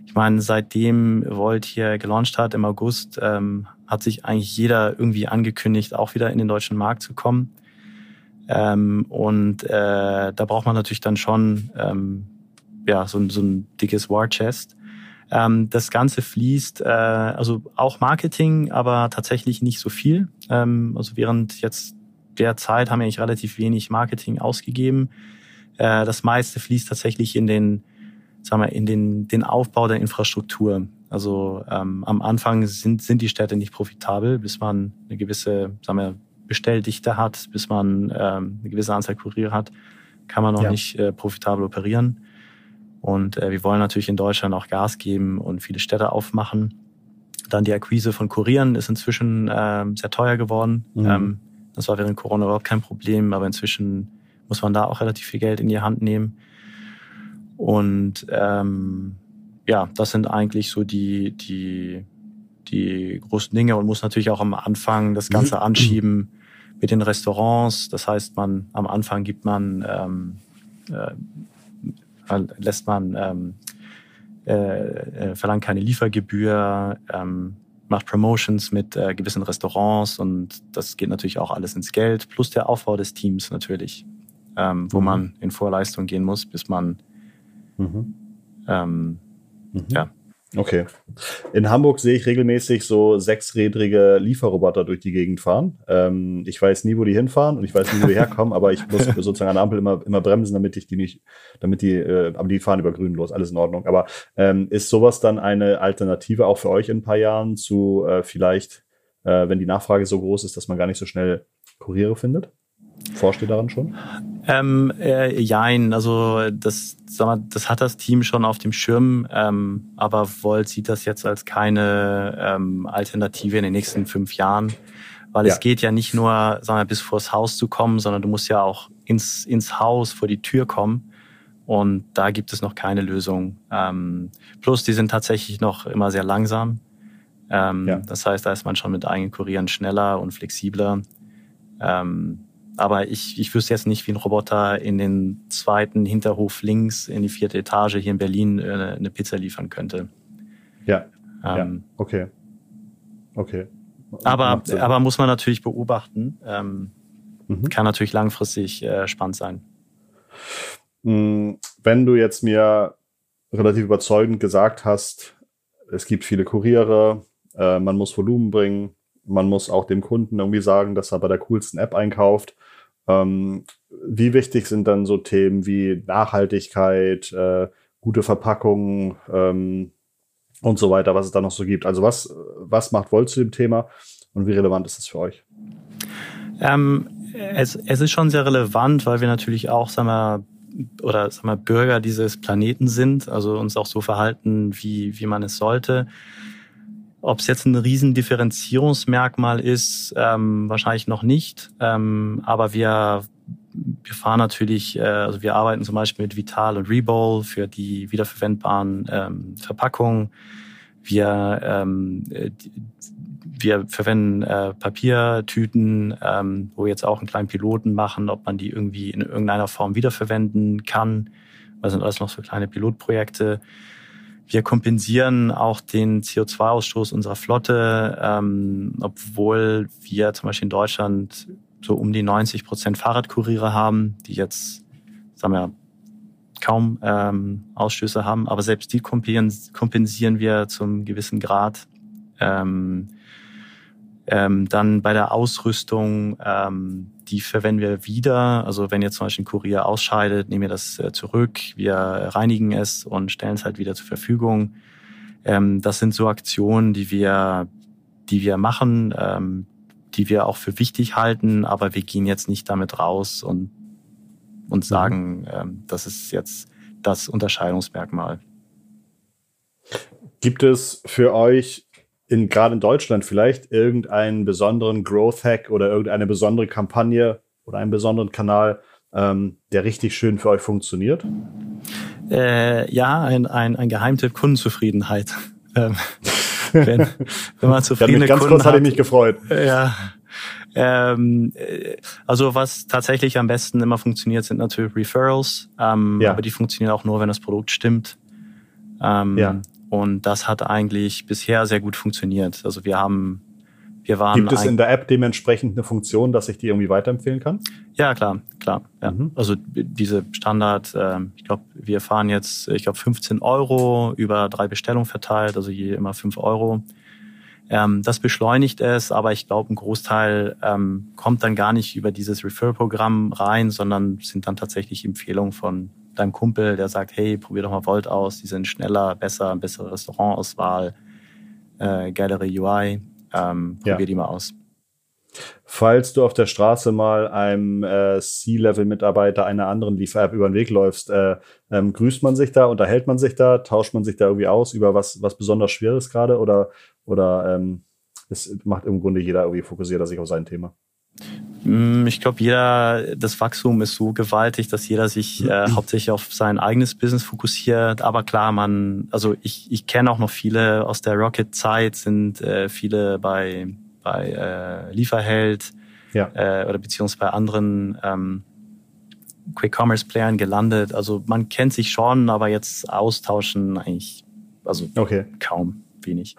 Ich 0.05 0.15
meine, 0.15 0.41
seitdem 0.41 1.23
Volt 1.27 1.65
hier 1.65 1.99
gelauncht 1.99 2.37
hat 2.37 2.53
im 2.55 2.65
August, 2.65 3.19
ähm, 3.21 3.67
hat 3.85 4.01
sich 4.01 4.25
eigentlich 4.25 4.57
jeder 4.57 4.97
irgendwie 4.97 5.27
angekündigt, 5.27 5.93
auch 5.93 6.15
wieder 6.15 6.31
in 6.31 6.39
den 6.39 6.47
deutschen 6.47 6.75
Markt 6.75 7.03
zu 7.03 7.13
kommen. 7.13 7.53
Ähm, 8.47 9.05
und 9.09 9.63
äh, 9.63 10.33
da 10.33 10.45
braucht 10.45 10.65
man 10.65 10.75
natürlich 10.75 11.01
dann 11.01 11.17
schon 11.17 11.69
ähm, 11.77 12.25
ja 12.87 13.07
so, 13.07 13.29
so 13.29 13.41
ein 13.41 13.67
dickes 13.79 14.09
War 14.09 14.27
Chest. 14.27 14.75
Ähm, 15.31 15.69
das 15.69 15.89
Ganze 15.89 16.21
fließt, 16.21 16.81
äh, 16.81 16.85
also 16.85 17.63
auch 17.75 17.99
Marketing, 17.99 18.71
aber 18.71 19.09
tatsächlich 19.09 19.61
nicht 19.61 19.79
so 19.79 19.89
viel. 19.89 20.27
Ähm, 20.49 20.93
also 20.97 21.15
während 21.15 21.61
jetzt 21.61 21.95
der 22.37 22.57
Zeit 22.57 22.91
haben 22.91 22.99
wir 22.99 23.05
eigentlich 23.05 23.19
relativ 23.19 23.57
wenig 23.57 23.89
Marketing 23.89 24.39
ausgegeben. 24.39 25.09
Äh, 25.77 26.05
das 26.05 26.23
meiste 26.23 26.59
fließt 26.59 26.89
tatsächlich 26.89 27.35
in 27.35 27.47
den 27.47 27.83
sagen 28.43 28.63
wir, 28.63 28.71
in 28.71 28.85
den, 28.85 29.27
den 29.27 29.43
Aufbau 29.43 29.87
der 29.87 29.97
Infrastruktur. 29.97 30.87
Also 31.09 31.63
ähm, 31.69 32.03
am 32.05 32.21
Anfang 32.21 32.65
sind, 32.65 33.01
sind 33.01 33.21
die 33.21 33.29
Städte 33.29 33.55
nicht 33.55 33.71
profitabel, 33.71 34.39
bis 34.39 34.59
man 34.59 34.93
eine 35.07 35.17
gewisse 35.17 35.77
sagen 35.81 35.99
wir, 35.99 36.15
Bestelldichte 36.47 37.17
hat, 37.17 37.47
bis 37.51 37.69
man 37.69 38.11
ähm, 38.15 38.59
eine 38.61 38.69
gewisse 38.69 38.93
Anzahl 38.93 39.15
Kuriere 39.15 39.51
hat, 39.51 39.71
kann 40.27 40.43
man 40.43 40.53
noch 40.53 40.63
ja. 40.63 40.71
nicht 40.71 40.97
äh, 40.97 41.13
profitabel 41.13 41.63
operieren. 41.63 42.25
Und 43.01 43.37
äh, 43.37 43.51
wir 43.51 43.63
wollen 43.63 43.79
natürlich 43.79 44.09
in 44.09 44.15
Deutschland 44.15 44.53
auch 44.53 44.67
Gas 44.67 44.97
geben 44.97 45.39
und 45.39 45.61
viele 45.61 45.79
Städte 45.79 46.11
aufmachen. 46.11 46.75
Dann 47.49 47.63
die 47.63 47.73
Akquise 47.73 48.13
von 48.13 48.29
Kurieren 48.29 48.75
ist 48.75 48.89
inzwischen 48.89 49.47
äh, 49.47 49.85
sehr 49.95 50.09
teuer 50.11 50.37
geworden. 50.37 50.85
Mhm. 50.93 51.05
Ähm, 51.05 51.39
das 51.73 51.87
war 51.87 51.97
während 51.97 52.15
Corona 52.15 52.45
überhaupt 52.45 52.65
kein 52.65 52.81
Problem, 52.81 53.33
aber 53.33 53.45
inzwischen 53.45 54.11
muss 54.47 54.61
man 54.61 54.73
da 54.73 54.83
auch 54.83 55.01
relativ 55.01 55.25
viel 55.25 55.39
Geld 55.39 55.59
in 55.59 55.67
die 55.67 55.79
Hand 55.79 56.01
nehmen. 56.01 56.37
Und 57.57 58.25
ähm, 58.29 59.15
ja, 59.67 59.89
das 59.95 60.11
sind 60.11 60.27
eigentlich 60.27 60.69
so 60.69 60.83
die, 60.83 61.31
die, 61.31 62.05
die 62.67 63.21
großen 63.27 63.55
Dinge 63.55 63.77
und 63.77 63.85
muss 63.85 64.01
natürlich 64.01 64.29
auch 64.29 64.41
am 64.41 64.53
Anfang 64.53 65.13
das 65.13 65.29
Ganze 65.29 65.55
mhm. 65.55 65.61
anschieben 65.61 66.31
mit 66.79 66.91
den 66.91 67.01
Restaurants. 67.01 67.89
Das 67.89 68.07
heißt, 68.07 68.35
man 68.35 68.67
am 68.73 68.87
Anfang 68.87 69.23
gibt 69.23 69.45
man 69.45 69.85
ähm, 69.87 70.35
äh, 70.89 71.13
lässt 72.57 72.87
man 72.87 73.15
ähm, 73.15 73.53
äh, 74.45 74.51
äh, 74.51 75.35
verlangt 75.35 75.63
keine 75.63 75.79
Liefergebühr, 75.79 76.97
ähm, 77.13 77.57
macht 77.89 78.05
Promotions 78.05 78.71
mit 78.71 78.95
äh, 78.95 79.13
gewissen 79.13 79.43
Restaurants 79.43 80.17
und 80.17 80.63
das 80.75 80.97
geht 80.97 81.09
natürlich 81.09 81.39
auch 81.39 81.51
alles 81.51 81.75
ins 81.75 81.91
Geld, 81.91 82.29
plus 82.29 82.49
der 82.49 82.69
Aufbau 82.69 82.97
des 82.97 83.13
Teams 83.13 83.51
natürlich, 83.51 84.05
ähm, 84.55 84.91
wo 84.91 84.99
mhm. 84.99 85.05
man 85.05 85.33
in 85.41 85.51
Vorleistung 85.51 86.05
gehen 86.05 86.23
muss, 86.23 86.45
bis 86.45 86.69
man 86.69 86.97
Mhm. 87.81 88.13
Ähm, 88.67 89.19
mhm. 89.73 89.85
Ja. 89.89 90.09
Okay. 90.55 90.85
In 91.53 91.69
Hamburg 91.69 92.01
sehe 92.01 92.15
ich 92.15 92.25
regelmäßig 92.25 92.85
so 92.85 93.17
sechsrädrige 93.17 94.17
Lieferroboter 94.17 94.83
durch 94.83 94.99
die 94.99 95.13
Gegend 95.13 95.39
fahren. 95.39 95.79
Ähm, 95.87 96.43
ich 96.45 96.61
weiß 96.61 96.83
nie, 96.83 96.97
wo 96.97 97.05
die 97.05 97.13
hinfahren 97.13 97.57
und 97.57 97.63
ich 97.63 97.73
weiß 97.73 97.93
nie, 97.93 98.03
wo 98.03 98.07
die 98.07 98.15
herkommen, 98.15 98.53
aber 98.53 98.73
ich 98.73 98.85
muss 98.89 99.05
sozusagen 99.15 99.49
an 99.49 99.55
der 99.55 99.63
Ampel 99.63 99.79
immer, 99.79 100.05
immer 100.05 100.19
bremsen, 100.19 100.53
damit 100.53 100.75
ich 100.75 100.87
die 100.87 100.97
nicht, 100.97 101.21
damit 101.61 101.81
die, 101.81 101.95
äh, 101.95 102.33
aber 102.35 102.49
die 102.49 102.59
fahren 102.59 102.81
über 102.81 102.91
grün 102.91 103.13
los, 103.13 103.31
alles 103.31 103.51
in 103.51 103.57
Ordnung. 103.57 103.85
Aber 103.85 104.07
ähm, 104.35 104.67
ist 104.69 104.89
sowas 104.89 105.21
dann 105.21 105.39
eine 105.39 105.79
Alternative 105.79 106.45
auch 106.45 106.57
für 106.57 106.69
euch 106.69 106.89
in 106.89 106.97
ein 106.97 107.03
paar 107.03 107.17
Jahren 107.17 107.55
zu 107.55 108.05
äh, 108.05 108.21
vielleicht, 108.21 108.83
äh, 109.23 109.47
wenn 109.47 109.59
die 109.59 109.65
Nachfrage 109.65 110.05
so 110.05 110.19
groß 110.19 110.43
ist, 110.43 110.57
dass 110.57 110.67
man 110.67 110.77
gar 110.77 110.87
nicht 110.87 110.97
so 110.97 111.05
schnell 111.05 111.45
Kuriere 111.79 112.17
findet? 112.17 112.51
Forscht 113.13 113.41
ihr 113.41 113.47
daran 113.47 113.69
schon? 113.69 113.95
Ähm, 114.47 114.91
äh, 114.99 115.39
jein, 115.39 115.93
also 115.93 116.49
das, 116.51 116.97
sag 117.05 117.25
mal, 117.25 117.43
das 117.49 117.69
hat 117.69 117.81
das 117.81 117.97
Team 117.97 118.23
schon 118.23 118.43
auf 118.43 118.57
dem 118.57 118.71
Schirm, 118.71 119.27
ähm, 119.29 119.91
aber 119.97 120.27
Volt 120.41 120.67
sieht 120.67 120.89
das 120.89 121.05
jetzt 121.05 121.25
als 121.25 121.45
keine 121.45 122.37
ähm, 122.39 122.87
Alternative 122.87 123.57
in 123.57 123.63
den 123.63 123.73
nächsten 123.73 124.07
fünf 124.07 124.33
Jahren, 124.33 124.73
weil 125.31 125.45
ja. 125.45 125.53
es 125.53 125.59
geht 125.59 125.81
ja 125.81 125.91
nicht 125.91 126.13
nur, 126.13 126.59
sag 126.61 126.75
mal, 126.75 126.85
bis 126.85 127.01
vors 127.01 127.31
Haus 127.31 127.57
zu 127.57 127.67
kommen, 127.67 127.99
sondern 127.99 128.23
du 128.23 128.27
musst 128.27 128.49
ja 128.49 128.61
auch 128.61 128.89
ins, 129.05 129.45
ins 129.45 129.79
Haus 129.79 130.11
vor 130.11 130.27
die 130.27 130.41
Tür 130.41 130.65
kommen 130.65 131.11
und 131.67 132.05
da 132.15 132.31
gibt 132.31 132.51
es 132.51 132.61
noch 132.61 132.73
keine 132.73 133.01
Lösung. 133.01 133.57
Ähm, 133.71 134.31
plus, 134.61 134.83
die 134.83 134.93
sind 134.93 135.11
tatsächlich 135.11 135.61
noch 135.61 135.85
immer 135.85 136.09
sehr 136.09 136.23
langsam. 136.23 136.79
Ähm, 137.49 137.87
ja. 137.87 137.99
Das 137.99 138.25
heißt, 138.25 138.45
da 138.45 138.51
ist 138.51 138.65
man 138.65 138.75
schon 138.75 138.91
mit 138.91 139.05
eigenen 139.05 139.31
Kurieren 139.31 139.67
schneller 139.67 140.19
und 140.19 140.31
flexibler. 140.31 141.01
Ähm, 141.79 142.45
aber 142.81 143.07
ich, 143.07 143.39
ich 143.39 143.53
wüsste 143.53 143.73
jetzt 143.73 143.87
nicht, 143.87 144.07
wie 144.07 144.11
ein 144.11 144.17
Roboter 144.17 144.81
in 144.81 144.97
den 144.97 145.45
zweiten 145.49 146.05
Hinterhof 146.05 146.61
links 146.63 147.07
in 147.07 147.21
die 147.21 147.29
vierte 147.29 147.57
Etage 147.57 147.97
hier 147.97 148.11
in 148.11 148.17
Berlin 148.17 148.59
äh, 148.59 148.95
eine 148.97 149.09
Pizza 149.09 149.37
liefern 149.37 149.69
könnte. 149.69 150.09
Ja. 150.85 151.05
Ähm, 151.43 151.83
ja. 151.83 151.93
Okay. 151.97 152.27
Okay. 153.35 153.67
Aber, 154.23 154.61
aber 154.79 154.99
muss 154.99 155.17
man 155.17 155.27
natürlich 155.27 155.61
beobachten. 155.61 156.39
Ähm, 156.45 156.91
mhm. 157.47 157.69
Kann 157.69 157.85
natürlich 157.85 158.13
langfristig 158.13 158.83
äh, 158.83 159.07
spannend 159.07 159.35
sein. 159.35 159.61
Mm, 161.03 161.53
wenn 161.83 162.05
du 162.05 162.15
jetzt 162.15 162.43
mir 162.43 162.95
relativ 163.53 163.83
überzeugend 163.83 164.39
gesagt 164.39 164.85
hast, 164.85 165.35
es 165.91 166.05
gibt 166.05 166.25
viele 166.25 166.43
Kuriere, 166.43 167.25
äh, 167.55 167.79
man 167.79 167.97
muss 167.97 168.17
Volumen 168.17 168.51
bringen, 168.51 168.95
man 169.25 169.47
muss 169.47 169.69
auch 169.69 169.85
dem 169.85 170.01
Kunden 170.01 170.39
irgendwie 170.39 170.61
sagen, 170.61 170.95
dass 170.95 171.11
er 171.11 171.19
bei 171.19 171.27
der 171.27 171.37
coolsten 171.37 171.77
App 171.77 171.93
einkauft. 171.93 172.55
Ähm, 173.19 173.65
wie 174.05 174.33
wichtig 174.33 174.67
sind 174.67 174.87
dann 174.87 175.05
so 175.05 175.17
Themen 175.17 175.65
wie 175.65 176.03
Nachhaltigkeit, 176.05 177.31
äh, 177.33 177.67
gute 177.99 178.23
Verpackungen 178.23 179.15
ähm, 179.31 179.91
und 180.61 180.79
so 180.79 180.89
weiter, 180.89 181.15
was 181.15 181.27
es 181.27 181.31
da 181.31 181.41
noch 181.41 181.51
so 181.51 181.65
gibt? 181.65 181.85
Also 181.85 182.01
was, 182.01 182.33
was 182.57 182.91
macht 182.91 183.11
Volt 183.11 183.29
zu 183.29 183.39
dem 183.39 183.51
Thema 183.51 183.87
und 184.33 184.47
wie 184.47 184.53
relevant 184.53 184.85
ist 184.85 184.99
es 184.99 185.07
für 185.07 185.19
euch? 185.19 185.43
Ähm, 186.59 187.09
es, 187.33 187.75
es 187.75 188.01
ist 188.01 188.11
schon 188.11 188.29
sehr 188.29 188.45
relevant, 188.45 189.05
weil 189.05 189.21
wir 189.21 189.27
natürlich 189.27 189.69
auch, 189.69 189.89
sagen 189.89 190.07
wir, 190.07 190.45
oder 191.03 191.29
sagen 191.31 191.47
wir, 191.47 191.57
Bürger 191.57 191.99
dieses 191.99 192.39
Planeten 192.39 192.87
sind, 192.87 193.29
also 193.29 193.57
uns 193.57 193.77
auch 193.77 193.85
so 193.85 194.01
verhalten, 194.01 194.71
wie, 194.73 195.19
wie 195.19 195.25
man 195.25 195.43
es 195.43 195.57
sollte. 195.57 196.07
Ob 197.21 197.39
es 197.39 197.47
jetzt 197.47 197.65
ein 197.65 197.75
Riesendifferenzierungsmerkmal 197.75 199.59
ist, 199.59 200.13
ähm, 200.17 200.67
wahrscheinlich 200.69 201.07
noch 201.07 201.21
nicht. 201.21 201.69
Ähm, 201.79 202.41
aber 202.45 202.73
wir, 202.73 203.23
wir 203.73 204.13
fahren 204.13 204.39
natürlich, 204.39 204.97
äh, 204.97 205.03
also 205.03 205.43
wir 205.43 205.55
arbeiten 205.55 205.83
zum 205.83 205.93
Beispiel 205.93 206.23
mit 206.23 206.35
Vital 206.35 206.77
und 206.77 206.89
Rebowl 206.89 207.43
für 207.43 207.67
die 207.67 208.11
wiederverwendbaren 208.11 209.07
ähm, 209.11 209.55
Verpackungen. 209.57 210.31
Wir, 211.03 211.59
ähm, 211.63 212.23
wir 213.43 213.85
verwenden 213.87 214.41
äh, 214.41 214.73
Papiertüten, 214.73 216.15
ähm, 216.23 216.71
wo 216.75 216.85
wir 216.85 216.89
jetzt 216.89 217.05
auch 217.05 217.19
einen 217.19 217.27
kleinen 217.27 217.47
Piloten 217.47 217.93
machen, 217.93 218.29
ob 218.29 218.45
man 218.45 218.57
die 218.57 218.69
irgendwie 218.69 219.11
in 219.11 219.21
irgendeiner 219.21 219.67
Form 219.67 219.93
wiederverwenden 219.93 220.85
kann. 220.85 221.29
Das 221.83 221.93
sind 221.93 222.01
alles 222.01 222.19
noch 222.19 222.29
so 222.29 222.41
kleine 222.41 222.67
Pilotprojekte. 222.67 223.61
Wir 224.51 224.63
kompensieren 224.63 225.49
auch 225.49 225.79
den 225.79 226.23
CO2-Ausstoß 226.23 227.13
unserer 227.13 227.37
Flotte, 227.37 228.19
ähm, 228.21 228.95
obwohl 228.99 229.87
wir 230.01 230.33
zum 230.33 230.47
Beispiel 230.47 230.65
in 230.65 230.69
Deutschland 230.69 231.47
so 231.81 231.95
um 231.95 232.11
die 232.11 232.21
90 232.21 232.65
Prozent 232.65 232.97
Fahrradkuriere 232.97 233.71
haben, 233.71 234.17
die 234.27 234.33
jetzt, 234.33 234.83
sagen 235.35 235.53
wir, 235.53 235.71
kaum 236.59 236.99
ähm, 237.01 237.63
Ausstöße 237.75 238.25
haben. 238.25 238.49
Aber 238.49 238.61
selbst 238.61 238.91
die 238.91 238.99
kompensieren 238.99 240.39
wir 240.39 240.67
zum 240.67 241.05
gewissen 241.05 241.39
Grad. 241.39 241.87
Ähm, 242.41 243.07
ähm, 244.27 244.67
dann 244.67 245.01
bei 245.01 245.13
der 245.13 245.31
Ausrüstung, 245.31 246.35
ähm, 246.43 247.11
die 247.31 247.39
verwenden 247.39 247.81
wir 247.81 248.05
wieder. 248.05 248.65
Also 248.65 248.91
wenn 248.91 249.01
jetzt 249.01 249.15
zum 249.15 249.25
Beispiel 249.25 249.43
ein 249.43 249.45
Kurier 249.45 249.85
ausscheidet, 249.85 250.49
nehmen 250.49 250.63
wir 250.63 250.69
das 250.69 250.99
äh, 250.99 251.11
zurück, 251.11 251.59
wir 251.75 251.95
reinigen 251.95 252.73
es 252.73 253.05
und 253.05 253.31
stellen 253.31 253.55
es 253.55 253.63
halt 253.63 253.77
wieder 253.77 253.95
zur 253.95 254.05
Verfügung. 254.05 254.75
Ähm, 255.45 255.81
das 255.81 255.99
sind 255.99 256.13
so 256.13 256.27
Aktionen, 256.27 256.93
die 256.93 257.09
wir, 257.09 257.67
die 258.29 258.41
wir 258.41 258.57
machen, 258.57 259.13
ähm, 259.17 259.65
die 260.13 260.29
wir 260.29 260.45
auch 260.45 260.57
für 260.57 260.77
wichtig 260.77 261.15
halten, 261.15 261.63
aber 261.63 261.95
wir 261.95 262.01
gehen 262.01 262.25
jetzt 262.25 262.49
nicht 262.49 262.69
damit 262.69 262.99
raus 262.99 263.43
und, 263.43 263.71
und 264.69 264.83
sagen, 264.83 265.47
ähm, 265.51 265.83
das 265.87 266.05
ist 266.05 266.31
jetzt 266.31 266.69
das 267.01 267.29
Unterscheidungsmerkmal. 267.29 268.39
Gibt 270.41 270.63
es 270.63 271.01
für 271.05 271.33
euch 271.33 271.87
in, 272.31 272.47
gerade 272.47 272.73
in 272.73 272.79
Deutschland 272.79 273.25
vielleicht 273.25 273.71
irgendeinen 273.73 274.45
besonderen 274.45 275.03
Growth 275.03 275.43
Hack 275.43 275.69
oder 275.69 275.89
irgendeine 275.89 276.25
besondere 276.25 276.65
Kampagne 276.65 277.41
oder 277.65 277.79
einen 277.79 277.91
besonderen 277.91 278.31
Kanal, 278.31 278.79
ähm, 279.13 279.57
der 279.73 279.83
richtig 279.83 280.15
schön 280.15 280.39
für 280.39 280.49
euch 280.49 280.61
funktioniert? 280.61 281.25
Äh, 282.29 282.89
ja, 282.89 283.21
ein, 283.21 283.45
ein, 283.47 283.75
ein 283.75 283.89
Geheimtipp 283.89 284.33
Kundenzufriedenheit. 284.33 285.35
Ähm, 285.73 285.95
wenn, 286.73 287.07
wenn 287.61 287.69
man 287.69 287.81
zufriedene 287.81 288.25
ganz 288.25 288.41
Kunden 288.41 288.55
kurz 288.55 288.65
hat, 288.65 288.73
hatte 288.73 288.83
ich 288.83 288.89
mich 288.89 288.97
gefreut. 288.97 289.37
Ja. 289.49 289.95
Ähm, 290.75 291.53
äh, 291.55 291.95
also 292.27 292.53
was 292.55 292.87
tatsächlich 292.87 293.37
am 293.37 293.47
besten 293.47 293.79
immer 293.79 293.97
funktioniert, 293.97 294.43
sind 294.43 294.57
natürlich 294.57 294.93
Referrals, 294.93 295.69
ähm, 295.79 296.19
ja. 296.19 296.31
aber 296.31 296.41
die 296.41 296.51
funktionieren 296.51 296.93
auch 296.93 297.05
nur, 297.05 297.21
wenn 297.21 297.29
das 297.29 297.39
Produkt 297.39 297.71
stimmt. 297.71 298.17
Ähm, 299.01 299.37
ja. 299.37 299.61
Und 299.91 300.21
das 300.21 300.47
hat 300.47 300.65
eigentlich 300.65 301.25
bisher 301.25 301.65
sehr 301.65 301.81
gut 301.81 301.97
funktioniert. 301.97 302.61
Also 302.63 302.85
wir 302.85 302.97
haben, 302.97 303.41
wir 304.03 304.19
waren. 304.19 304.39
Gibt 304.39 304.53
es 304.53 304.63
in 304.63 304.77
der 304.77 304.89
App 304.89 305.09
dementsprechend 305.09 305.73
eine 305.73 305.83
Funktion, 305.83 306.31
dass 306.31 306.47
ich 306.47 306.57
die 306.57 306.67
irgendwie 306.67 306.87
weiterempfehlen 306.87 307.41
kann? 307.41 307.59
Ja, 307.95 308.15
klar, 308.15 308.39
klar. 308.61 308.83
Ja. 309.01 309.11
Mhm. 309.11 309.31
Also 309.35 309.55
diese 309.57 310.23
Standard, 310.31 310.95
äh, 310.95 311.19
ich 311.35 311.43
glaube, 311.43 311.63
wir 311.73 311.99
fahren 311.99 312.29
jetzt, 312.29 312.69
ich 312.69 312.83
glaube, 312.83 312.97
15 312.97 313.41
Euro 313.41 314.13
über 314.15 314.47
drei 314.47 314.69
Bestellungen 314.69 315.05
verteilt, 315.05 315.57
also 315.57 315.69
je 315.69 315.93
immer 315.93 316.13
5 316.13 316.37
Euro. 316.37 316.81
Ähm, 317.69 318.01
das 318.01 318.21
beschleunigt 318.21 318.79
es, 318.79 319.11
aber 319.11 319.33
ich 319.33 319.47
glaube, 319.47 319.73
ein 319.73 319.75
Großteil 319.75 320.55
ähm, 320.63 321.11
kommt 321.17 321.43
dann 321.43 321.57
gar 321.57 321.73
nicht 321.73 321.97
über 321.97 322.13
dieses 322.13 322.45
Refer-Programm 322.45 323.33
rein, 323.33 323.71
sondern 323.71 324.19
sind 324.21 324.47
dann 324.47 324.55
tatsächlich 324.55 325.03
Empfehlungen 325.03 325.51
von 325.51 325.89
deinem 326.15 326.31
Kumpel, 326.31 326.75
der 326.75 326.87
sagt, 326.87 327.15
hey, 327.15 327.37
probier 327.37 327.63
doch 327.63 327.71
mal 327.71 327.85
Volt 327.85 328.07
aus, 328.07 328.41
die 328.41 328.47
sind 328.47 328.67
schneller, 328.67 329.15
besser, 329.15 329.55
bessere 329.55 329.91
Restaurantauswahl, 329.91 330.93
äh, 331.79 332.11
geilere 332.11 332.45
UI, 332.45 333.01
ähm, 333.33 333.79
probier 333.79 333.99
ja. 333.99 334.05
die 334.05 334.15
mal 334.15 334.25
aus. 334.25 334.53
Falls 335.63 336.11
du 336.11 336.25
auf 336.25 336.33
der 336.33 336.45
Straße 336.45 336.91
mal 336.91 337.29
einem 337.29 337.83
äh, 337.83 338.19
C-Level-Mitarbeiter 338.19 339.45
einer 339.45 339.67
anderen 339.67 339.95
Liefer-App 339.95 340.33
über 340.33 340.49
den 340.49 340.53
Weg 340.53 340.69
läufst, 340.69 341.09
äh, 341.09 341.37
ähm, 341.71 341.93
grüßt 341.93 342.21
man 342.23 342.35
sich 342.35 342.51
da, 342.51 342.65
unterhält 342.65 343.07
man 343.07 343.17
sich 343.17 343.35
da, 343.35 343.59
tauscht 343.59 343.93
man 343.93 344.03
sich 344.03 344.17
da 344.17 344.25
irgendwie 344.25 344.47
aus 344.47 344.73
über 344.73 344.93
was, 344.93 345.21
was 345.21 345.37
besonders 345.37 345.71
Schweres 345.71 346.09
gerade 346.09 346.37
oder, 346.37 346.69
oder 347.05 347.55
ähm, 347.55 347.85
es 348.29 348.57
macht 348.65 348.85
im 348.85 348.99
Grunde 348.99 349.21
jeder 349.21 349.43
irgendwie 349.43 349.61
fokussiert 349.61 350.05
sich 350.07 350.19
auf 350.19 350.27
sein 350.27 350.45
Thema? 350.45 350.75
Mm, 351.63 352.07
ich 352.07 352.21
glaube, 352.21 352.41
jeder, 352.41 353.15
das 353.15 353.39
Wachstum 353.39 353.81
ist 353.81 353.95
so 353.95 354.13
gewaltig, 354.13 354.67
dass 354.67 354.87
jeder 354.87 355.09
sich 355.09 355.43
äh, 355.47 355.69
hauptsächlich 355.71 356.11
auf 356.11 356.33
sein 356.33 356.59
eigenes 356.59 356.95
Business 356.95 357.23
fokussiert. 357.23 358.01
Aber 358.01 358.23
klar, 358.23 358.51
man, 358.51 359.07
also 359.11 359.35
ich, 359.41 359.71
ich 359.71 359.85
kenne 359.85 360.09
auch 360.09 360.17
noch 360.17 360.29
viele 360.29 360.85
aus 360.87 361.01
der 361.01 361.15
Rocket-Zeit, 361.15 361.95
sind 361.95 362.41
äh, 362.41 362.69
viele 362.69 363.19
bei, 363.19 363.67
bei 364.03 364.31
äh, 364.31 364.93
Lieferheld 364.93 365.71
ja. 366.13 366.31
äh, 366.33 366.67
oder 366.67 366.79
beziehungsweise 366.79 367.19
bei 367.19 367.29
anderen 367.29 367.97
ähm, 368.03 368.43
Quick-Commerce-Playern 369.55 370.37
gelandet. 370.37 370.93
Also 370.93 371.23
man 371.25 371.49
kennt 371.49 371.73
sich 371.73 371.91
schon, 371.91 372.29
aber 372.29 372.47
jetzt 372.47 372.89
austauschen 372.89 373.77
eigentlich, 373.77 374.23
also 374.63 374.89
okay. 374.95 375.25
kaum, 375.39 375.83
wenig. 376.01 376.35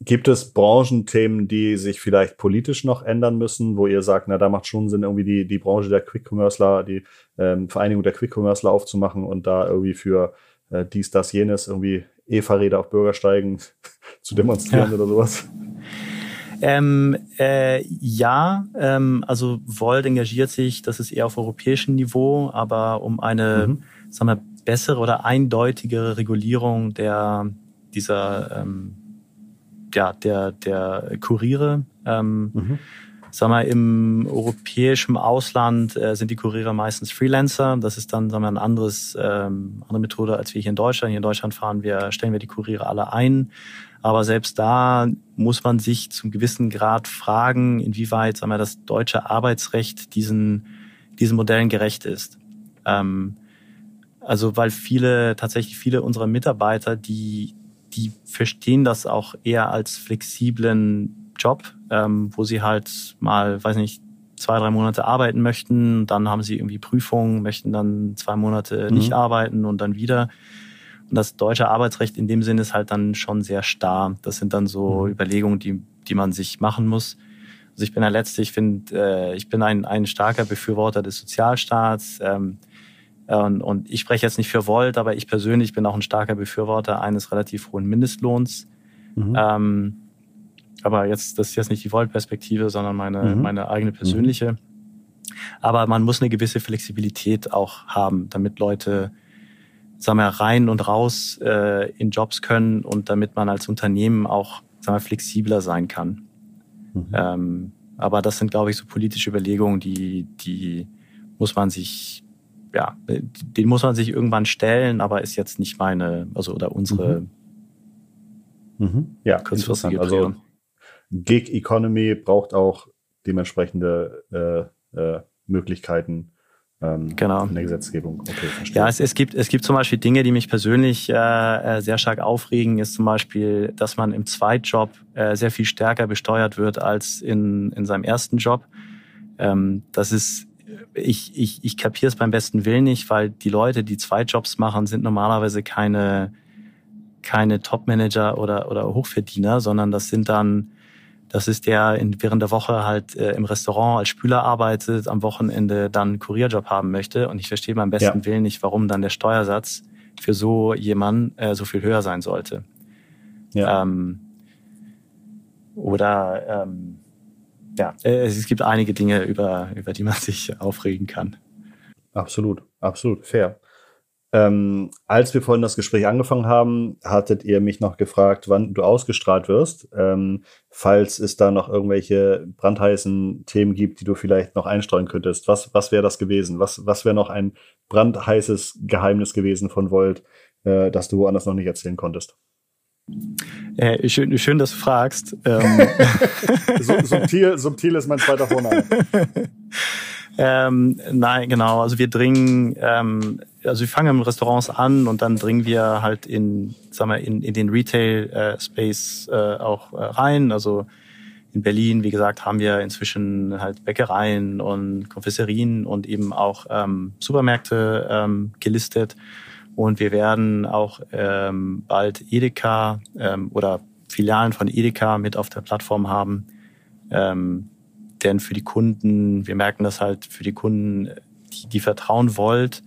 Gibt 0.00 0.28
es 0.28 0.52
Branchenthemen, 0.52 1.48
die 1.48 1.78
sich 1.78 2.00
vielleicht 2.00 2.36
politisch 2.36 2.84
noch 2.84 3.02
ändern 3.02 3.38
müssen, 3.38 3.78
wo 3.78 3.86
ihr 3.86 4.02
sagt, 4.02 4.28
na, 4.28 4.36
da 4.36 4.50
macht 4.50 4.66
schon 4.66 4.90
Sinn, 4.90 5.04
irgendwie 5.04 5.24
die, 5.24 5.46
die 5.46 5.58
Branche 5.58 5.88
der 5.88 6.02
Quick-Commerceler, 6.02 6.84
die 6.84 7.04
ähm, 7.38 7.70
Vereinigung 7.70 8.02
der 8.02 8.12
Quick-Commerceler 8.12 8.70
aufzumachen 8.70 9.24
und 9.24 9.46
da 9.46 9.66
irgendwie 9.66 9.94
für 9.94 10.34
äh, 10.70 10.84
dies, 10.84 11.10
das, 11.10 11.32
jenes 11.32 11.66
irgendwie 11.66 12.04
E-Fahrräder 12.28 12.78
auf 12.78 12.90
Bürgersteigen 12.90 13.58
zu 14.22 14.34
demonstrieren 14.34 14.90
ja. 14.90 14.94
oder 14.96 15.06
sowas? 15.06 15.48
Ähm, 16.60 17.16
äh, 17.38 17.82
ja, 17.86 18.66
ähm, 18.78 19.24
also 19.26 19.60
Volt 19.64 20.06
engagiert 20.06 20.50
sich, 20.50 20.82
das 20.82 21.00
ist 21.00 21.10
eher 21.10 21.26
auf 21.26 21.38
europäischem 21.38 21.94
Niveau, 21.94 22.50
aber 22.52 23.02
um 23.02 23.20
eine, 23.20 23.66
mhm. 23.68 23.82
sagen 24.10 24.28
wir, 24.28 24.42
bessere 24.64 24.98
oder 24.98 25.24
eindeutigere 25.24 26.16
Regulierung 26.16 26.92
der 26.92 27.50
dieser 27.94 28.62
ähm, 28.62 28.96
ja, 29.94 30.12
der, 30.12 30.52
der 30.52 31.16
Kuriere. 31.20 31.84
Ähm, 32.04 32.50
mhm. 32.52 32.78
Sag 33.30 33.50
mal, 33.50 33.66
im 33.66 34.26
europäischen 34.30 35.16
Ausland 35.16 35.96
äh, 35.96 36.16
sind 36.16 36.30
die 36.30 36.36
Kuriere 36.36 36.72
meistens 36.72 37.12
Freelancer. 37.12 37.76
Das 37.76 37.98
ist 37.98 38.12
dann, 38.12 38.30
sagen 38.30 38.42
wir, 38.42 38.48
ein 38.48 38.56
anderes, 38.56 39.16
ähm, 39.20 39.82
andere 39.82 40.00
Methode 40.00 40.36
als 40.36 40.54
wir 40.54 40.62
hier 40.62 40.70
in 40.70 40.76
Deutschland. 40.76 41.10
Hier 41.10 41.18
in 41.18 41.22
Deutschland 41.22 41.52
fahren 41.52 41.82
wir, 41.82 42.12
stellen 42.12 42.32
wir 42.32 42.38
die 42.38 42.46
Kuriere 42.46 42.86
alle 42.86 43.12
ein. 43.12 43.50
Aber 44.00 44.24
selbst 44.24 44.58
da 44.58 45.08
muss 45.36 45.64
man 45.64 45.80
sich 45.80 46.10
zum 46.10 46.30
gewissen 46.30 46.70
Grad 46.70 47.08
fragen, 47.08 47.80
inwieweit, 47.80 48.36
sagen 48.36 48.52
wir, 48.52 48.58
das 48.58 48.84
deutsche 48.84 49.28
Arbeitsrecht 49.28 50.14
diesen, 50.14 50.66
diesen 51.18 51.36
Modellen 51.36 51.68
gerecht 51.68 52.06
ist. 52.06 52.38
Ähm, 52.86 53.36
also, 54.20 54.56
weil 54.56 54.70
viele, 54.70 55.36
tatsächlich 55.36 55.76
viele 55.76 56.02
unserer 56.02 56.26
Mitarbeiter, 56.26 56.96
die 56.96 57.54
die 57.96 58.12
verstehen 58.24 58.84
das 58.84 59.06
auch 59.06 59.34
eher 59.42 59.70
als 59.70 59.96
flexiblen 59.96 61.32
Job, 61.38 61.64
ähm, 61.90 62.30
wo 62.36 62.44
sie 62.44 62.62
halt 62.62 63.16
mal, 63.20 63.62
weiß 63.62 63.76
nicht, 63.76 64.02
zwei, 64.36 64.58
drei 64.58 64.70
Monate 64.70 65.04
arbeiten 65.04 65.40
möchten, 65.40 66.06
dann 66.06 66.28
haben 66.28 66.42
sie 66.42 66.56
irgendwie 66.56 66.78
Prüfungen, 66.78 67.42
möchten 67.42 67.72
dann 67.72 68.16
zwei 68.16 68.36
Monate 68.36 68.88
mhm. 68.90 68.98
nicht 68.98 69.12
arbeiten 69.12 69.64
und 69.64 69.80
dann 69.80 69.94
wieder. 69.94 70.28
Und 71.08 71.16
das 71.16 71.36
deutsche 71.36 71.68
Arbeitsrecht 71.68 72.16
in 72.16 72.28
dem 72.28 72.42
Sinne 72.42 72.62
ist 72.62 72.74
halt 72.74 72.90
dann 72.90 73.14
schon 73.14 73.42
sehr 73.42 73.62
starr. 73.62 74.16
Das 74.22 74.36
sind 74.36 74.52
dann 74.52 74.66
so 74.66 75.06
mhm. 75.06 75.12
Überlegungen, 75.12 75.58
die, 75.58 75.82
die 76.08 76.14
man 76.14 76.32
sich 76.32 76.60
machen 76.60 76.86
muss. 76.86 77.16
Also 77.72 77.84
ich 77.84 77.92
bin 77.92 78.02
der 78.02 78.10
Letzte, 78.10 78.42
ich 78.42 78.52
finde, 78.52 78.98
äh, 78.98 79.36
ich 79.36 79.48
bin 79.48 79.62
ein, 79.62 79.84
ein 79.84 80.06
starker 80.06 80.44
Befürworter 80.44 81.02
des 81.02 81.18
Sozialstaats. 81.18 82.18
Ähm, 82.22 82.58
und, 83.26 83.60
und 83.60 83.90
ich 83.90 84.00
spreche 84.00 84.24
jetzt 84.24 84.38
nicht 84.38 84.48
für 84.48 84.66
Volt, 84.66 84.98
aber 84.98 85.16
ich 85.16 85.26
persönlich 85.26 85.72
bin 85.72 85.84
auch 85.86 85.94
ein 85.94 86.02
starker 86.02 86.36
Befürworter 86.36 87.00
eines 87.00 87.32
relativ 87.32 87.72
hohen 87.72 87.86
Mindestlohns. 87.86 88.68
Mhm. 89.16 89.36
Ähm, 89.36 89.96
aber 90.82 91.06
jetzt, 91.06 91.38
das 91.38 91.48
ist 91.50 91.56
jetzt 91.56 91.70
nicht 91.70 91.82
die 91.82 91.92
Volt-Perspektive, 91.92 92.70
sondern 92.70 92.94
meine, 92.94 93.34
mhm. 93.34 93.42
meine 93.42 93.68
eigene 93.68 93.92
persönliche. 93.92 94.52
Mhm. 94.52 94.58
Aber 95.60 95.86
man 95.86 96.02
muss 96.02 96.20
eine 96.20 96.28
gewisse 96.28 96.60
Flexibilität 96.60 97.52
auch 97.52 97.86
haben, 97.86 98.28
damit 98.30 98.58
Leute 98.58 99.10
sagen 99.98 100.18
wir, 100.18 100.28
rein 100.28 100.68
und 100.68 100.86
raus 100.86 101.38
äh, 101.42 101.90
in 101.92 102.10
Jobs 102.10 102.42
können 102.42 102.84
und 102.84 103.08
damit 103.08 103.34
man 103.34 103.48
als 103.48 103.68
Unternehmen 103.68 104.26
auch 104.26 104.62
sagen 104.80 104.96
wir, 104.96 105.00
flexibler 105.00 105.60
sein 105.60 105.88
kann. 105.88 106.22
Mhm. 106.94 107.06
Ähm, 107.12 107.72
aber 107.96 108.22
das 108.22 108.38
sind, 108.38 108.50
glaube 108.50 108.70
ich, 108.70 108.76
so 108.76 108.84
politische 108.86 109.30
Überlegungen, 109.30 109.80
die, 109.80 110.24
die 110.24 110.86
muss 111.38 111.56
man 111.56 111.70
sich, 111.70 112.24
ja, 112.76 112.94
den 113.08 113.68
muss 113.68 113.82
man 113.82 113.94
sich 113.94 114.10
irgendwann 114.10 114.44
stellen, 114.44 115.00
aber 115.00 115.22
ist 115.22 115.34
jetzt 115.34 115.58
nicht 115.58 115.78
meine, 115.78 116.28
also 116.34 116.54
oder 116.54 116.72
unsere 116.72 117.20
mhm. 117.20 117.30
Mhm. 118.78 119.16
Ja, 119.24 119.38
kurzfristige 119.38 119.98
Also 119.98 120.34
Gig 121.10 121.50
Economy 121.54 122.14
braucht 122.14 122.52
auch 122.52 122.88
dementsprechende 123.26 124.70
äh, 124.94 125.00
äh, 125.00 125.22
Möglichkeiten, 125.46 126.32
ähm, 126.82 127.16
genau. 127.16 127.46
in 127.46 127.54
der 127.54 127.62
Gesetzgebung. 127.62 128.20
Okay, 128.20 128.48
ja, 128.74 128.86
es, 128.86 129.00
es, 129.00 129.14
gibt, 129.14 129.34
es 129.34 129.48
gibt 129.48 129.64
zum 129.64 129.74
Beispiel 129.74 129.98
Dinge, 129.98 130.22
die 130.22 130.32
mich 130.32 130.50
persönlich 130.50 131.08
äh, 131.08 131.14
äh, 131.14 131.80
sehr 131.80 131.96
stark 131.96 132.18
aufregen, 132.18 132.78
ist 132.78 132.92
zum 132.92 133.06
Beispiel, 133.06 133.72
dass 133.74 133.96
man 133.96 134.12
im 134.12 134.26
Zweitjob 134.26 134.90
äh, 135.14 135.34
sehr 135.34 135.50
viel 135.50 135.64
stärker 135.64 136.06
besteuert 136.06 136.58
wird 136.58 136.78
als 136.78 137.22
in, 137.22 137.72
in 137.72 137.86
seinem 137.86 138.04
ersten 138.04 138.36
Job. 138.36 138.66
Ähm, 139.38 139.84
das 139.92 140.12
ist, 140.12 140.46
ich, 140.94 141.36
ich, 141.38 141.64
ich 141.64 141.76
kapiere 141.76 142.08
es 142.08 142.16
beim 142.16 142.30
besten 142.30 142.64
Willen 142.64 142.84
nicht, 142.84 143.08
weil 143.10 143.30
die 143.30 143.48
Leute, 143.48 143.84
die 143.84 143.96
Zweitjobs 143.96 144.58
machen, 144.58 144.86
sind 144.86 145.02
normalerweise 145.02 145.62
keine, 145.62 146.32
keine 147.22 147.60
Top-Manager 147.60 148.38
oder, 148.38 148.70
oder 148.70 148.92
Hochverdiener, 148.94 149.60
sondern 149.60 149.90
das 149.90 150.08
sind 150.08 150.28
dann 150.28 150.72
das 151.28 151.48
ist 151.48 151.66
der 151.66 151.96
in, 151.96 152.22
während 152.22 152.40
der 152.40 152.50
Woche 152.50 152.84
halt 152.84 153.16
äh, 153.16 153.32
im 153.32 153.44
Restaurant 153.44 153.98
als 153.98 154.08
Spüler 154.08 154.42
arbeitet, 154.44 155.08
am 155.08 155.22
Wochenende 155.22 155.90
dann 155.90 156.08
einen 156.08 156.18
Kurierjob 156.18 156.66
haben 156.66 156.90
möchte. 156.90 157.28
Und 157.28 157.38
ich 157.38 157.48
verstehe 157.48 157.74
beim 157.74 157.90
besten 157.90 158.20
ja. 158.20 158.24
Willen 158.24 158.42
nicht, 158.42 158.62
warum 158.62 158.88
dann 158.88 159.02
der 159.02 159.10
Steuersatz 159.10 159.82
für 160.20 160.34
so 160.34 160.74
jemanden 160.74 161.36
äh, 161.38 161.54
so 161.54 161.64
viel 161.64 161.82
höher 161.82 162.02
sein 162.02 162.22
sollte. 162.22 162.64
Ja. 163.52 163.82
Ähm, 163.82 164.20
oder 165.74 166.64
ähm, 166.64 167.00
ja, 167.76 167.94
äh, 168.04 168.26
es 168.26 168.46
gibt 168.46 168.62
einige 168.62 168.94
Dinge, 168.94 169.22
über, 169.22 169.70
über 169.74 169.92
die 169.92 170.02
man 170.02 170.14
sich 170.14 170.60
aufregen 170.60 171.06
kann. 171.06 171.36
Absolut, 172.12 172.62
absolut, 172.80 173.26
fair. 173.26 173.60
Ähm, 174.32 174.90
als 175.06 175.32
wir 175.34 175.40
vorhin 175.40 175.62
das 175.62 175.76
Gespräch 175.76 176.06
angefangen 176.06 176.46
haben, 176.46 176.98
hattet 177.04 177.44
ihr 177.44 177.60
mich 177.60 177.80
noch 177.80 177.96
gefragt, 177.96 178.48
wann 178.48 178.74
du 178.74 178.82
ausgestrahlt 178.82 179.48
wirst. 179.48 179.88
Ähm, 179.96 180.44
falls 180.68 181.20
es 181.20 181.36
da 181.36 181.50
noch 181.50 181.68
irgendwelche 181.68 182.46
brandheißen 182.56 183.44
Themen 183.46 183.74
gibt, 183.74 184.00
die 184.00 184.04
du 184.04 184.14
vielleicht 184.14 184.54
noch 184.56 184.66
einstreuen 184.66 185.08
könntest. 185.08 185.48
Was, 185.48 185.72
was 185.74 185.92
wäre 185.92 186.02
das 186.02 186.18
gewesen? 186.18 186.58
Was, 186.58 186.84
was 186.84 187.04
wäre 187.04 187.14
noch 187.14 187.30
ein 187.30 187.52
brandheißes 187.88 188.80
Geheimnis 188.82 189.32
gewesen 189.32 189.70
von 189.70 189.90
Volt, 189.90 190.22
äh, 190.64 190.90
das 190.90 191.08
du 191.08 191.18
woanders 191.18 191.46
noch 191.46 191.54
nicht 191.54 191.66
erzählen 191.66 191.96
konntest? 191.96 192.36
Äh, 193.76 194.08
schön, 194.08 194.36
schön, 194.38 194.58
dass 194.58 194.72
du 194.72 194.76
fragst. 194.78 195.36
Ähm. 195.44 195.88
subtil, 197.04 197.58
subtil 197.58 197.94
ist 197.94 198.08
mein 198.08 198.18
zweiter 198.18 198.46
Vorname. 198.46 198.84
Ähm, 200.38 201.00
nein, 201.12 201.48
genau. 201.48 201.80
Also 201.80 201.98
wir 201.98 202.08
dringen, 202.08 202.76
ähm, 202.78 203.40
also 203.64 203.80
wir 203.80 203.88
fangen 203.88 204.18
mit 204.18 204.26
Restaurants 204.26 204.68
an 204.68 205.06
und 205.06 205.22
dann 205.22 205.36
dringen 205.36 205.64
wir 205.64 206.02
halt 206.02 206.26
in, 206.26 206.74
sagen 206.90 207.10
wir, 207.10 207.18
in, 207.18 207.40
in 207.40 207.54
den 207.54 207.70
Retail-Space 207.70 209.28
äh, 209.32 209.34
äh, 209.34 209.56
auch 209.56 209.94
äh, 209.94 209.96
rein. 209.96 210.52
Also 210.52 210.86
in 211.54 211.62
Berlin, 211.62 212.02
wie 212.02 212.10
gesagt, 212.10 212.44
haben 212.44 212.58
wir 212.58 212.80
inzwischen 212.80 213.62
halt 213.62 213.82
Bäckereien 213.86 214.60
und 214.60 215.08
Konfesserien 215.08 215.86
und 215.86 216.06
eben 216.06 216.34
auch 216.34 216.66
ähm, 216.68 217.14
Supermärkte 217.18 218.06
ähm, 218.10 218.52
gelistet. 218.60 219.16
Und 219.76 220.00
wir 220.00 220.10
werden 220.10 220.66
auch 220.66 221.00
ähm, 221.12 221.84
bald 221.86 222.32
Edeka 222.32 222.98
ähm, 223.18 223.50
oder 223.52 223.80
Filialen 224.08 224.52
von 224.52 224.68
Edeka 224.68 225.18
mit 225.18 225.36
auf 225.36 225.50
der 225.50 225.60
Plattform 225.60 226.08
haben. 226.08 226.46
Ähm, 227.10 227.70
denn 228.22 228.40
für 228.40 228.54
die 228.54 228.64
Kunden, 228.64 229.46
wir 229.46 229.54
merken 229.54 229.84
das 229.84 230.00
halt 230.00 230.24
für 230.24 230.42
die 230.42 230.54
Kunden, 230.54 231.10
die, 231.52 231.68
die 231.68 231.80
vertrauen 231.80 232.36
Volt 232.36 232.82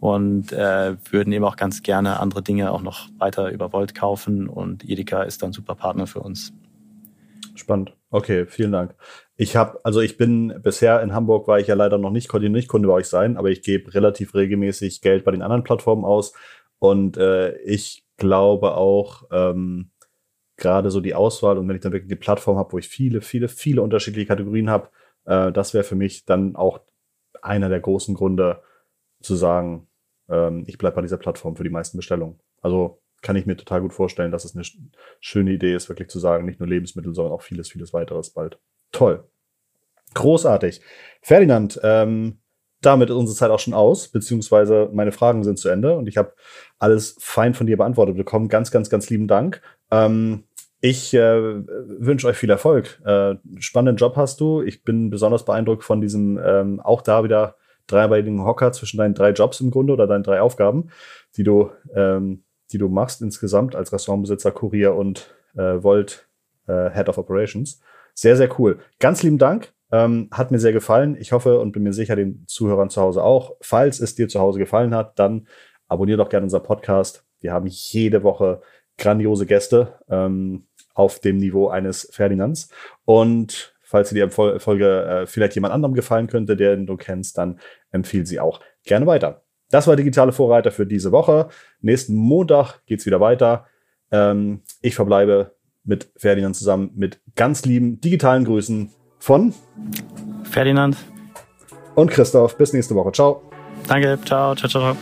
und 0.00 0.52
äh, 0.52 0.96
würden 1.10 1.32
eben 1.32 1.44
auch 1.44 1.56
ganz 1.56 1.82
gerne 1.82 2.18
andere 2.18 2.42
Dinge 2.42 2.72
auch 2.72 2.82
noch 2.82 3.08
weiter 3.18 3.50
über 3.50 3.72
Volt 3.72 3.94
kaufen 3.94 4.48
und 4.48 4.88
Edeka 4.88 5.22
ist 5.22 5.44
dann 5.44 5.52
super 5.52 5.76
Partner 5.76 6.08
für 6.08 6.20
uns. 6.20 6.52
Spannend. 7.54 7.94
Okay, 8.10 8.46
vielen 8.46 8.72
Dank. 8.72 8.94
Ich 9.36 9.56
habe, 9.56 9.80
also 9.84 10.00
ich 10.00 10.18
bin 10.18 10.60
bisher 10.62 11.02
in 11.02 11.14
Hamburg 11.14 11.48
war 11.48 11.58
ich 11.58 11.66
ja 11.66 11.74
leider 11.74 11.98
noch 11.98 12.10
nicht, 12.10 12.28
konnte 12.28 12.50
nicht 12.50 12.68
Kunde 12.68 12.88
bei 12.88 12.94
euch 12.94 13.06
sein, 13.06 13.36
aber 13.36 13.50
ich 13.50 13.62
gebe 13.62 13.92
relativ 13.94 14.34
regelmäßig 14.34 15.00
Geld 15.00 15.24
bei 15.24 15.30
den 15.30 15.42
anderen 15.42 15.64
Plattformen 15.64 16.04
aus 16.04 16.34
und 16.78 17.16
äh, 17.16 17.56
ich 17.62 18.04
glaube 18.18 18.76
auch, 18.76 19.24
ähm, 19.32 19.90
gerade 20.56 20.90
so 20.90 21.00
die 21.00 21.14
Auswahl 21.14 21.58
und 21.58 21.68
wenn 21.68 21.76
ich 21.76 21.82
dann 21.82 21.92
wirklich 21.92 22.08
die 22.10 22.16
Plattform 22.16 22.58
habe, 22.58 22.72
wo 22.72 22.78
ich 22.78 22.88
viele, 22.88 23.20
viele, 23.22 23.48
viele 23.48 23.82
unterschiedliche 23.82 24.28
Kategorien 24.28 24.70
habe, 24.70 24.90
äh, 25.24 25.50
das 25.50 25.74
wäre 25.74 25.84
für 25.84 25.96
mich 25.96 26.24
dann 26.24 26.54
auch 26.56 26.80
einer 27.40 27.68
der 27.68 27.80
großen 27.80 28.14
Gründe 28.14 28.62
zu 29.22 29.34
sagen, 29.34 29.88
ähm, 30.28 30.64
ich 30.66 30.78
bleibe 30.78 30.96
bei 30.96 31.02
dieser 31.02 31.16
Plattform 31.18 31.56
für 31.56 31.64
die 31.64 31.70
meisten 31.70 31.96
Bestellungen. 31.96 32.38
Also 32.60 33.02
kann 33.22 33.36
ich 33.36 33.46
mir 33.46 33.56
total 33.56 33.80
gut 33.80 33.92
vorstellen, 33.92 34.32
dass 34.32 34.44
es 34.44 34.54
eine 34.54 34.64
schöne 35.20 35.52
Idee 35.52 35.74
ist, 35.74 35.88
wirklich 35.88 36.08
zu 36.08 36.18
sagen, 36.18 36.44
nicht 36.44 36.60
nur 36.60 36.68
Lebensmittel, 36.68 37.14
sondern 37.14 37.32
auch 37.32 37.42
vieles, 37.42 37.70
vieles 37.70 37.92
weiteres 37.92 38.30
bald. 38.30 38.58
Toll. 38.92 39.24
Großartig. 40.14 40.80
Ferdinand, 41.22 41.80
ähm, 41.82 42.38
damit 42.82 43.10
ist 43.10 43.16
unsere 43.16 43.36
Zeit 43.36 43.50
auch 43.50 43.60
schon 43.60 43.74
aus, 43.74 44.08
beziehungsweise 44.08 44.90
meine 44.92 45.12
Fragen 45.12 45.44
sind 45.44 45.58
zu 45.58 45.68
Ende 45.68 45.96
und 45.96 46.08
ich 46.08 46.16
habe 46.16 46.34
alles 46.78 47.16
fein 47.20 47.54
von 47.54 47.66
dir 47.66 47.76
beantwortet 47.76 48.16
bekommen. 48.16 48.48
Ganz, 48.48 48.70
ganz, 48.70 48.90
ganz 48.90 49.08
lieben 49.08 49.28
Dank. 49.28 49.62
Ähm, 49.90 50.44
ich 50.80 51.14
äh, 51.14 51.40
wünsche 51.40 52.26
euch 52.26 52.36
viel 52.36 52.50
Erfolg. 52.50 53.00
Äh, 53.04 53.36
spannenden 53.60 53.96
Job 53.96 54.16
hast 54.16 54.40
du. 54.40 54.62
Ich 54.62 54.82
bin 54.82 55.10
besonders 55.10 55.44
beeindruckt 55.44 55.84
von 55.84 56.00
diesem, 56.00 56.40
ähm, 56.44 56.80
auch 56.80 57.02
da 57.02 57.22
wieder 57.22 57.54
dreibeinigen 57.86 58.44
Hocker 58.44 58.72
zwischen 58.72 58.98
deinen 58.98 59.14
drei 59.14 59.30
Jobs 59.30 59.60
im 59.60 59.70
Grunde 59.70 59.92
oder 59.92 60.08
deinen 60.08 60.24
drei 60.24 60.40
Aufgaben, 60.40 60.88
die 61.36 61.44
du, 61.44 61.70
ähm, 61.94 62.42
die 62.72 62.78
du 62.78 62.88
machst 62.88 63.22
insgesamt 63.22 63.76
als 63.76 63.92
Restaurantbesitzer, 63.92 64.50
Kurier 64.50 64.96
und 64.96 65.32
äh, 65.54 65.82
Volt 65.82 66.28
äh, 66.66 66.90
Head 66.90 67.08
of 67.08 67.18
Operations. 67.18 67.80
Sehr, 68.14 68.36
sehr 68.36 68.58
cool. 68.58 68.78
Ganz 68.98 69.22
lieben 69.22 69.38
Dank. 69.38 69.72
Ähm, 69.90 70.28
hat 70.30 70.50
mir 70.50 70.58
sehr 70.58 70.72
gefallen. 70.72 71.16
Ich 71.18 71.32
hoffe 71.32 71.58
und 71.60 71.72
bin 71.72 71.82
mir 71.82 71.92
sicher, 71.92 72.16
den 72.16 72.44
Zuhörern 72.46 72.90
zu 72.90 73.00
Hause 73.00 73.22
auch. 73.22 73.56
Falls 73.60 74.00
es 74.00 74.14
dir 74.14 74.28
zu 74.28 74.40
Hause 74.40 74.58
gefallen 74.58 74.94
hat, 74.94 75.18
dann 75.18 75.46
abonniere 75.88 76.18
doch 76.18 76.28
gerne 76.28 76.44
unser 76.44 76.60
Podcast. 76.60 77.24
Wir 77.40 77.52
haben 77.52 77.66
jede 77.66 78.22
Woche 78.22 78.62
grandiose 78.96 79.46
Gäste. 79.46 79.98
Ähm, 80.08 80.66
auf 80.94 81.20
dem 81.20 81.38
Niveau 81.38 81.68
eines 81.68 82.08
Ferdinands. 82.12 82.68
Und 83.04 83.74
falls 83.82 84.10
dir 84.10 84.26
die 84.26 84.30
Folge 84.30 85.02
äh, 85.04 85.26
vielleicht 85.26 85.54
jemand 85.54 85.74
anderem 85.74 85.94
gefallen 85.94 86.26
könnte, 86.26 86.56
den 86.56 86.86
du 86.86 86.96
kennst, 86.96 87.38
dann 87.38 87.60
empfiehl 87.90 88.26
sie 88.26 88.40
auch 88.40 88.60
gerne 88.84 89.06
weiter. 89.06 89.42
Das 89.70 89.86
war 89.86 89.96
Digitale 89.96 90.32
Vorreiter 90.32 90.70
für 90.70 90.86
diese 90.86 91.12
Woche. 91.12 91.48
Nächsten 91.80 92.14
Montag 92.14 92.84
geht's 92.86 93.06
wieder 93.06 93.20
weiter. 93.20 93.66
Ähm, 94.10 94.62
ich 94.80 94.94
verbleibe 94.94 95.54
mit 95.84 96.10
Ferdinand 96.16 96.56
zusammen 96.56 96.92
mit 96.94 97.20
ganz 97.34 97.64
lieben 97.64 98.00
digitalen 98.00 98.44
Grüßen 98.44 98.90
von 99.18 99.54
Ferdinand 100.44 100.96
und 101.94 102.10
Christoph. 102.10 102.56
Bis 102.56 102.72
nächste 102.72 102.94
Woche. 102.94 103.12
Ciao. 103.12 103.42
Danke. 103.88 104.18
Ciao. 104.24 104.54
Ciao, 104.54 104.68
ciao. 104.68 104.96